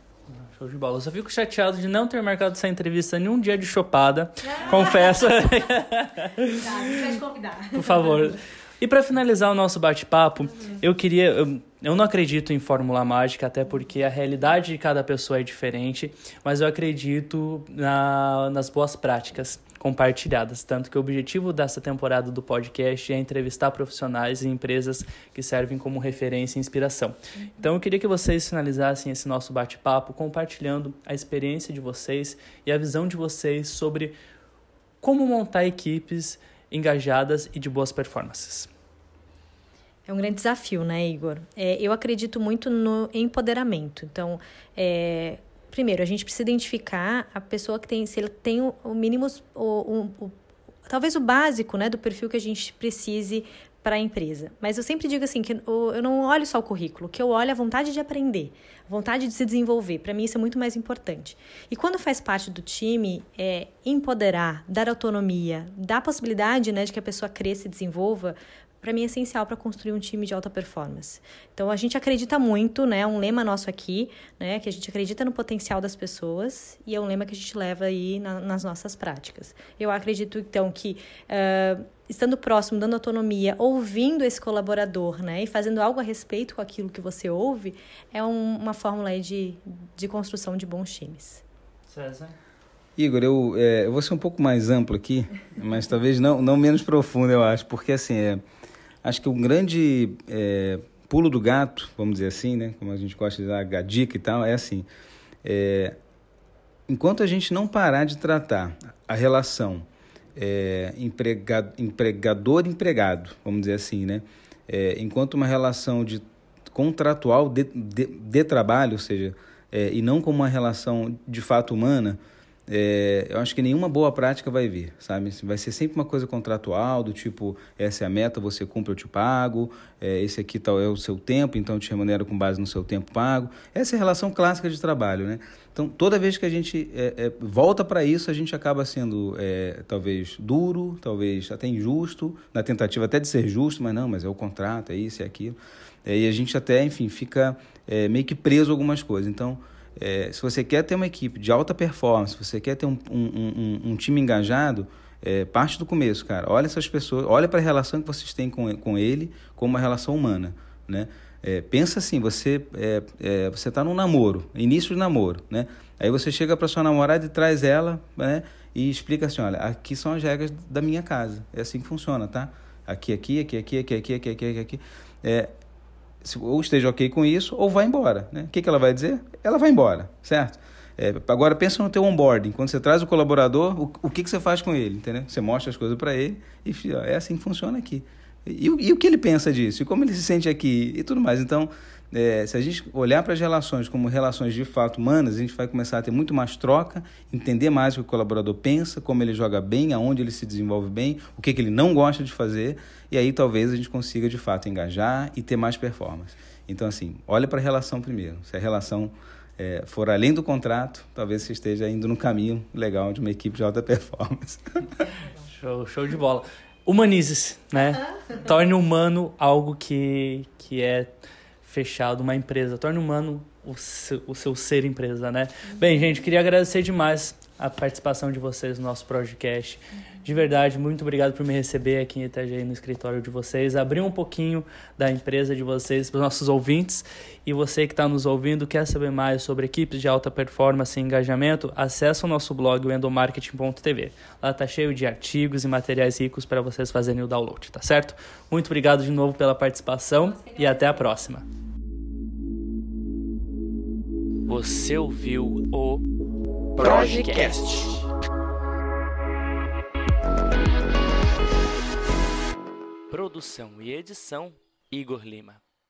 Show 0.58 0.68
de 0.68 0.76
bola. 0.76 0.96
Eu 0.96 1.00
só 1.00 1.10
fico 1.10 1.30
chateado 1.30 1.78
de 1.78 1.88
não 1.88 2.06
ter 2.06 2.22
marcado 2.22 2.52
essa 2.52 2.68
entrevista 2.68 3.18
nenhum 3.18 3.40
dia 3.40 3.58
de 3.58 3.66
chopada. 3.66 4.32
Ah. 4.46 4.68
Confesso. 4.70 5.26
Tá, 5.26 5.42
convidar. 7.26 7.70
Por 7.70 7.82
favor. 7.82 8.32
E 8.80 8.86
para 8.86 9.02
finalizar 9.02 9.50
o 9.50 9.54
nosso 9.54 9.78
bate-papo, 9.78 10.42
uhum. 10.42 10.78
eu 10.82 10.94
queria. 10.94 11.26
Eu, 11.26 11.60
eu 11.82 11.96
não 11.96 12.04
acredito 12.04 12.52
em 12.52 12.58
fórmula 12.58 13.04
mágica, 13.04 13.46
até 13.46 13.64
porque 13.64 14.02
a 14.02 14.08
realidade 14.08 14.72
de 14.72 14.78
cada 14.78 15.02
pessoa 15.04 15.40
é 15.40 15.42
diferente, 15.42 16.12
mas 16.44 16.60
eu 16.60 16.66
acredito 16.66 17.64
na, 17.68 18.50
nas 18.50 18.68
boas 18.68 18.94
práticas 18.94 19.60
compartilhadas. 19.82 20.62
Tanto 20.62 20.88
que 20.88 20.96
o 20.96 21.00
objetivo 21.00 21.52
dessa 21.52 21.80
temporada 21.80 22.30
do 22.30 22.40
podcast 22.40 23.12
é 23.12 23.18
entrevistar 23.18 23.72
profissionais 23.72 24.40
e 24.40 24.48
empresas 24.48 25.04
que 25.34 25.42
servem 25.42 25.76
como 25.76 25.98
referência 25.98 26.56
e 26.56 26.60
inspiração. 26.60 27.16
Então 27.58 27.74
eu 27.74 27.80
queria 27.80 27.98
que 27.98 28.06
vocês 28.06 28.48
finalizassem 28.48 29.10
esse 29.10 29.26
nosso 29.26 29.52
bate-papo 29.52 30.12
compartilhando 30.12 30.94
a 31.04 31.12
experiência 31.12 31.74
de 31.74 31.80
vocês 31.80 32.36
e 32.64 32.70
a 32.70 32.78
visão 32.78 33.08
de 33.08 33.16
vocês 33.16 33.70
sobre 33.70 34.14
como 35.00 35.26
montar 35.26 35.66
equipes 35.66 36.38
engajadas 36.70 37.50
e 37.52 37.58
de 37.58 37.68
boas 37.68 37.90
performances. 37.90 38.68
É 40.06 40.12
um 40.12 40.16
grande 40.16 40.36
desafio, 40.36 40.84
né, 40.84 41.08
Igor? 41.08 41.38
É, 41.56 41.74
eu 41.82 41.90
acredito 41.90 42.38
muito 42.38 42.70
no 42.70 43.10
empoderamento. 43.12 44.04
Então, 44.04 44.38
é, 44.76 45.38
primeiro, 45.72 46.02
a 46.02 46.06
gente 46.06 46.22
precisa 46.22 46.42
identificar 46.42 47.28
a 47.34 47.40
pessoa 47.40 47.80
que 47.80 47.88
tem, 47.88 48.06
se 48.06 48.20
ele 48.20 48.28
tem 48.28 48.60
o, 48.60 48.74
o 48.84 48.94
mínimo, 48.94 49.26
o, 49.54 49.64
o, 49.64 50.24
o, 50.26 50.32
talvez 50.88 51.16
o 51.16 51.20
básico, 51.20 51.76
né, 51.76 51.88
do 51.88 51.98
perfil 51.98 52.28
que 52.28 52.36
a 52.36 52.40
gente 52.40 52.72
precise 52.74 53.42
para 53.82 53.96
a 53.96 53.98
empresa. 53.98 54.52
Mas 54.60 54.76
eu 54.76 54.84
sempre 54.84 55.08
digo 55.08 55.24
assim 55.24 55.42
que 55.42 55.60
eu 55.66 56.02
não 56.02 56.20
olho 56.20 56.46
só 56.46 56.58
o 56.58 56.62
currículo, 56.62 57.08
que 57.08 57.20
eu 57.20 57.30
olho 57.30 57.50
a 57.50 57.54
vontade 57.54 57.92
de 57.92 57.98
aprender, 57.98 58.52
a 58.86 58.90
vontade 58.90 59.26
de 59.26 59.32
se 59.32 59.44
desenvolver. 59.44 59.98
Para 59.98 60.14
mim 60.14 60.24
isso 60.24 60.38
é 60.38 60.40
muito 60.40 60.58
mais 60.58 60.76
importante. 60.76 61.36
E 61.70 61.74
quando 61.74 61.98
faz 61.98 62.20
parte 62.20 62.50
do 62.50 62.62
time, 62.62 63.24
é 63.36 63.68
empoderar, 63.84 64.64
dar 64.68 64.88
autonomia, 64.88 65.66
dar 65.76 65.96
a 65.96 66.00
possibilidade, 66.02 66.70
né, 66.70 66.84
de 66.84 66.92
que 66.92 66.98
a 66.98 67.02
pessoa 67.02 67.28
cresça 67.28 67.66
e 67.66 67.70
desenvolva, 67.70 68.36
para 68.82 68.92
mim 68.92 69.02
é 69.02 69.04
essencial 69.04 69.46
para 69.46 69.56
construir 69.56 69.92
um 69.92 70.00
time 70.00 70.26
de 70.26 70.34
alta 70.34 70.50
performance. 70.50 71.20
Então 71.54 71.70
a 71.70 71.76
gente 71.76 71.96
acredita 71.96 72.36
muito, 72.36 72.84
né? 72.84 73.06
Um 73.06 73.18
lema 73.18 73.44
nosso 73.44 73.70
aqui, 73.70 74.10
né? 74.40 74.58
Que 74.58 74.68
a 74.68 74.72
gente 74.72 74.90
acredita 74.90 75.24
no 75.24 75.30
potencial 75.30 75.80
das 75.80 75.94
pessoas 75.94 76.76
e 76.84 76.96
é 76.96 77.00
um 77.00 77.06
lema 77.06 77.24
que 77.24 77.32
a 77.32 77.36
gente 77.36 77.56
leva 77.56 77.84
aí 77.84 78.18
na, 78.18 78.40
nas 78.40 78.64
nossas 78.64 78.96
práticas. 78.96 79.54
Eu 79.78 79.88
acredito 79.88 80.36
então 80.36 80.70
que 80.72 80.96
uh, 81.30 81.84
estando 82.08 82.36
próximo, 82.36 82.80
dando 82.80 82.94
autonomia, 82.94 83.54
ouvindo 83.56 84.24
esse 84.24 84.40
colaborador, 84.40 85.22
né? 85.22 85.44
E 85.44 85.46
fazendo 85.46 85.80
algo 85.80 86.00
a 86.00 86.02
respeito 86.02 86.56
com 86.56 86.60
aquilo 86.60 86.90
que 86.90 87.00
você 87.00 87.30
ouve, 87.30 87.76
é 88.12 88.22
um, 88.22 88.56
uma 88.56 88.74
fórmula 88.74 89.16
de, 89.20 89.54
de 89.94 90.08
construção 90.08 90.56
de 90.56 90.66
bons 90.66 90.92
times. 90.92 91.44
César. 91.86 92.28
Igor, 92.98 93.22
eu, 93.22 93.54
é, 93.56 93.86
eu 93.86 93.92
vou 93.92 94.02
ser 94.02 94.12
um 94.12 94.18
pouco 94.18 94.42
mais 94.42 94.68
amplo 94.68 94.96
aqui, 94.96 95.26
mas 95.56 95.86
talvez 95.86 96.18
não, 96.18 96.42
não 96.42 96.56
menos 96.56 96.82
profundo, 96.82 97.32
eu 97.32 97.42
acho, 97.42 97.64
porque 97.66 97.92
assim, 97.92 98.14
é, 98.14 98.38
Acho 99.02 99.20
que 99.20 99.28
um 99.28 99.40
grande 99.40 100.10
é, 100.28 100.78
pulo 101.08 101.28
do 101.28 101.40
gato, 101.40 101.90
vamos 101.96 102.14
dizer 102.14 102.28
assim, 102.28 102.56
né? 102.56 102.74
Como 102.78 102.92
a 102.92 102.96
gente 102.96 103.16
gosta 103.16 103.42
de 103.42 103.48
dar 103.48 103.60
a 103.60 103.82
dica 103.82 104.16
e 104.16 104.20
tal, 104.20 104.44
é 104.44 104.52
assim. 104.52 104.84
É, 105.44 105.94
enquanto 106.88 107.22
a 107.22 107.26
gente 107.26 107.52
não 107.52 107.66
parar 107.66 108.04
de 108.04 108.16
tratar 108.16 108.76
a 109.06 109.14
relação 109.14 109.82
é, 110.36 110.94
empregador-empregado, 111.78 113.30
vamos 113.44 113.60
dizer 113.60 113.74
assim, 113.74 114.06
né? 114.06 114.22
É, 114.68 114.94
enquanto 114.98 115.34
uma 115.34 115.46
relação 115.46 116.04
de 116.04 116.22
contratual 116.72 117.48
de, 117.48 117.64
de, 117.64 118.06
de 118.06 118.44
trabalho, 118.44 118.92
ou 118.92 118.98
seja, 118.98 119.34
é, 119.70 119.90
e 119.92 120.00
não 120.00 120.20
como 120.20 120.38
uma 120.38 120.48
relação 120.48 121.18
de 121.26 121.40
fato 121.40 121.74
humana, 121.74 122.18
é, 122.68 123.26
eu 123.28 123.40
acho 123.40 123.54
que 123.54 123.62
nenhuma 123.62 123.88
boa 123.88 124.12
prática 124.12 124.50
vai 124.50 124.68
vir, 124.68 124.92
sabe? 124.98 125.30
Vai 125.42 125.58
ser 125.58 125.72
sempre 125.72 125.96
uma 125.96 126.04
coisa 126.04 126.26
contratual, 126.26 127.02
do 127.02 127.12
tipo, 127.12 127.56
essa 127.76 128.04
é 128.04 128.06
a 128.06 128.10
meta, 128.10 128.40
você 128.40 128.64
cumpre, 128.64 128.92
eu 128.92 128.96
te 128.96 129.08
pago, 129.08 129.70
é, 130.00 130.22
esse 130.22 130.40
aqui 130.40 130.60
tal 130.60 130.80
é 130.80 130.86
o 130.86 130.96
seu 130.96 131.16
tempo, 131.16 131.58
então 131.58 131.74
eu 131.74 131.80
te 131.80 131.90
remunero 131.90 132.24
com 132.24 132.38
base 132.38 132.60
no 132.60 132.66
seu 132.66 132.84
tempo 132.84 133.12
pago. 133.12 133.50
Essa 133.74 133.94
é 133.94 133.96
a 133.96 133.98
relação 133.98 134.30
clássica 134.30 134.70
de 134.70 134.80
trabalho, 134.80 135.26
né? 135.26 135.40
Então, 135.72 135.88
toda 135.88 136.18
vez 136.18 136.36
que 136.36 136.46
a 136.46 136.50
gente 136.50 136.88
é, 136.94 137.14
é 137.16 137.32
volta 137.40 137.84
para 137.84 138.04
isso, 138.04 138.30
a 138.30 138.34
gente 138.34 138.54
acaba 138.54 138.84
sendo 138.84 139.34
é, 139.38 139.82
talvez 139.88 140.36
duro, 140.38 140.96
talvez 141.00 141.50
até 141.50 141.66
injusto, 141.66 142.36
na 142.54 142.62
tentativa 142.62 143.06
até 143.06 143.18
de 143.18 143.26
ser 143.26 143.48
justo, 143.48 143.82
mas 143.82 143.92
não, 143.92 144.06
mas 144.06 144.22
é 144.22 144.28
o 144.28 144.34
contrato, 144.34 144.92
é 144.92 144.96
isso, 144.96 145.22
é 145.22 145.26
aquilo. 145.26 145.56
É, 146.04 146.16
e 146.16 146.28
a 146.28 146.32
gente 146.32 146.56
até, 146.56 146.84
enfim, 146.84 147.08
fica 147.08 147.56
meio 148.08 148.24
que 148.24 148.34
preso 148.34 148.70
a 148.70 148.72
algumas 148.72 149.02
coisas. 149.02 149.28
Então, 149.28 149.58
é, 150.00 150.30
se 150.32 150.40
você 150.42 150.62
quer 150.64 150.82
ter 150.82 150.94
uma 150.94 151.06
equipe 151.06 151.38
de 151.38 151.50
alta 151.50 151.74
performance, 151.74 152.32
se 152.32 152.44
você 152.44 152.60
quer 152.60 152.74
ter 152.74 152.86
um, 152.86 152.98
um, 153.10 153.80
um, 153.86 153.90
um 153.92 153.96
time 153.96 154.20
engajado, 154.20 154.86
é, 155.22 155.44
parte 155.44 155.78
do 155.78 155.86
começo, 155.86 156.26
cara. 156.26 156.50
Olha 156.50 156.66
essas 156.66 156.88
pessoas, 156.88 157.24
olha 157.28 157.46
para 157.46 157.60
a 157.60 157.62
relação 157.62 158.00
que 158.00 158.06
vocês 158.06 158.34
têm 158.34 158.50
com, 158.50 158.74
com 158.76 158.98
ele 158.98 159.30
como 159.54 159.70
uma 159.74 159.80
relação 159.80 160.14
humana, 160.14 160.54
né? 160.86 161.08
É, 161.44 161.60
pensa 161.60 161.98
assim, 161.98 162.20
você 162.20 162.64
é, 162.74 163.02
é, 163.20 163.50
você 163.50 163.68
está 163.68 163.82
num 163.82 163.94
namoro, 163.94 164.48
início 164.54 164.94
de 164.94 164.98
namoro, 164.98 165.40
né? 165.50 165.66
Aí 165.98 166.10
você 166.10 166.30
chega 166.30 166.56
para 166.56 166.68
sua 166.68 166.82
namorada 166.82 167.26
e 167.26 167.28
traz 167.28 167.62
ela, 167.62 168.00
né? 168.16 168.42
E 168.74 168.90
explica 168.90 169.26
assim, 169.26 169.42
olha, 169.42 169.58
aqui 169.58 169.94
são 169.94 170.14
as 170.14 170.22
regras 170.22 170.52
da 170.70 170.80
minha 170.80 171.02
casa, 171.02 171.44
é 171.52 171.60
assim 171.60 171.80
que 171.80 171.86
funciona, 171.86 172.26
tá? 172.26 172.48
Aqui, 172.86 173.12
aqui, 173.12 173.40
aqui, 173.40 173.56
aqui, 173.56 173.78
aqui, 173.78 173.94
aqui, 173.94 174.14
aqui, 174.14 174.28
aqui, 174.30 174.58
aqui. 174.58 174.80
É, 175.22 175.48
ou 176.40 176.60
esteja 176.60 176.88
ok 176.88 177.08
com 177.08 177.24
isso, 177.24 177.54
ou 177.56 177.68
vai 177.68 177.84
embora. 177.84 178.28
Né? 178.32 178.42
O 178.42 178.48
que, 178.48 178.62
que 178.62 178.68
ela 178.68 178.78
vai 178.78 178.94
dizer? 178.94 179.20
Ela 179.42 179.58
vai 179.58 179.70
embora, 179.70 180.10
certo? 180.22 180.58
É, 180.96 181.14
agora 181.28 181.54
pensa 181.54 181.82
no 181.82 181.88
teu 181.88 182.04
onboarding. 182.04 182.52
Quando 182.52 182.68
você 182.68 182.78
traz 182.78 183.02
o 183.02 183.06
colaborador, 183.06 183.80
o, 183.80 183.92
o 184.02 184.10
que, 184.10 184.22
que 184.22 184.30
você 184.30 184.38
faz 184.38 184.60
com 184.60 184.74
ele? 184.74 184.96
Entendeu? 184.96 185.24
Você 185.26 185.40
mostra 185.40 185.70
as 185.70 185.76
coisas 185.76 185.96
para 185.96 186.14
ele 186.14 186.38
e 186.64 186.72
ó, 186.94 187.02
é 187.02 187.16
assim 187.16 187.36
que 187.36 187.42
funciona 187.42 187.78
aqui. 187.78 188.02
E, 188.46 188.66
e, 188.66 188.92
o 188.92 188.96
que 188.96 189.06
ele 189.06 189.18
pensa 189.18 189.52
disso? 189.52 189.82
E 189.82 189.84
como 189.84 190.04
ele 190.04 190.12
se 190.12 190.22
sente 190.22 190.48
aqui? 190.48 190.92
E 190.96 191.02
tudo 191.02 191.20
mais. 191.20 191.40
Então, 191.40 191.68
é, 192.12 192.46
se 192.46 192.56
a 192.56 192.60
gente 192.60 192.84
olhar 192.92 193.22
para 193.22 193.32
as 193.32 193.40
relações 193.40 193.88
como 193.88 194.06
relações 194.06 194.52
de 194.52 194.64
fato 194.64 194.98
humanas, 194.98 195.36
a 195.36 195.38
gente 195.38 195.54
vai 195.54 195.66
começar 195.66 195.98
a 195.98 196.02
ter 196.02 196.10
muito 196.10 196.34
mais 196.34 196.56
troca, 196.56 197.02
entender 197.32 197.70
mais 197.70 197.94
o 197.94 197.96
que 197.96 198.00
o 198.02 198.04
colaborador 198.04 198.54
pensa, 198.54 199.00
como 199.00 199.22
ele 199.22 199.32
joga 199.32 199.60
bem, 199.60 199.92
aonde 199.92 200.20
ele 200.20 200.30
se 200.30 200.44
desenvolve 200.44 200.90
bem, 200.90 201.18
o 201.36 201.42
que, 201.42 201.54
que 201.54 201.60
ele 201.60 201.70
não 201.70 201.94
gosta 201.94 202.22
de 202.22 202.30
fazer, 202.30 202.76
e 203.10 203.16
aí 203.16 203.32
talvez 203.32 203.72
a 203.72 203.76
gente 203.76 203.88
consiga 203.88 204.28
de 204.28 204.36
fato 204.36 204.68
engajar 204.68 205.32
e 205.34 205.42
ter 205.42 205.56
mais 205.56 205.76
performance. 205.76 206.34
Então, 206.68 206.86
assim, 206.86 207.16
olha 207.26 207.48
para 207.48 207.58
a 207.58 207.62
relação 207.62 208.00
primeiro. 208.00 208.38
Se 208.44 208.56
a 208.56 208.60
relação 208.60 209.10
é, 209.58 209.82
for 209.86 210.10
além 210.10 210.32
do 210.32 210.42
contrato, 210.42 211.04
talvez 211.14 211.42
você 211.42 211.52
esteja 211.52 211.88
indo 211.88 212.06
no 212.06 212.16
caminho 212.16 212.64
legal 212.74 213.12
de 213.12 213.20
uma 213.20 213.30
equipe 213.30 213.56
de 213.56 213.64
alta 213.64 213.80
performance. 213.82 214.58
show, 215.60 215.86
show 215.86 216.06
de 216.06 216.16
bola. 216.16 216.42
Humanize-se, 216.84 217.56
né? 217.72 218.16
Torne 218.46 218.74
humano 218.74 219.32
algo 219.38 219.76
que, 219.76 220.44
que 220.58 220.82
é 220.82 221.06
fechado, 221.72 222.20
uma 222.20 222.34
empresa. 222.36 222.76
Torne 222.76 222.98
humano 222.98 223.42
o 223.64 223.74
seu, 223.74 224.22
o 224.26 224.34
seu 224.34 224.54
ser 224.54 224.84
empresa, 224.84 225.32
né? 225.32 225.48
Bem, 225.74 225.98
gente, 225.98 226.20
queria 226.20 226.38
agradecer 226.38 226.82
demais 226.82 227.34
a 227.62 227.70
participação 227.70 228.32
de 228.32 228.40
vocês 228.40 228.76
no 228.76 228.86
nosso 228.86 229.06
podcast. 229.06 229.78
De 230.24 230.34
verdade, 230.34 230.80
muito 230.80 231.02
obrigado 231.02 231.32
por 231.32 231.46
me 231.46 231.52
receber 231.52 232.00
aqui 232.00 232.18
em 232.18 232.24
Itajaí, 232.24 232.64
no 232.64 232.72
escritório 232.72 233.22
de 233.22 233.30
vocês, 233.30 233.76
abrir 233.76 234.00
um 234.00 234.10
pouquinho 234.10 234.64
da 234.98 235.08
empresa 235.10 235.54
de 235.54 235.62
vocês 235.62 236.10
para 236.10 236.18
os 236.18 236.22
nossos 236.24 236.48
ouvintes. 236.48 237.04
E 237.46 237.52
você 237.52 237.86
que 237.86 237.92
está 237.92 238.08
nos 238.08 238.26
ouvindo, 238.26 238.66
quer 238.66 238.84
saber 238.84 239.12
mais 239.12 239.44
sobre 239.44 239.64
equipes 239.64 240.00
de 240.00 240.08
alta 240.08 240.28
performance 240.28 240.98
e 240.98 241.02
engajamento, 241.02 241.72
acesse 241.76 242.24
o 242.24 242.28
nosso 242.28 242.52
blog, 242.52 242.84
o 242.84 242.92
endomarketing.tv. 242.92 244.10
Lá 244.42 244.50
está 244.50 244.66
cheio 244.66 244.92
de 244.92 245.06
artigos 245.06 245.62
e 245.62 245.68
materiais 245.68 246.20
ricos 246.20 246.44
para 246.44 246.60
vocês 246.60 246.90
fazerem 246.90 247.22
o 247.22 247.28
download, 247.28 247.70
tá 247.70 247.80
certo? 247.80 248.16
Muito 248.50 248.66
obrigado 248.66 249.04
de 249.04 249.10
novo 249.10 249.34
pela 249.34 249.54
participação 249.54 250.34
e 250.58 250.66
até 250.66 250.86
a 250.86 250.92
próxima. 250.92 251.44
Você 254.46 254.98
ouviu 254.98 255.68
o 255.72 256.31
Projecast. 256.76 258.02
Produção 263.10 263.80
e 263.80 263.92
edição 263.92 264.52
Igor 264.90 265.24
Lima. 265.24 265.61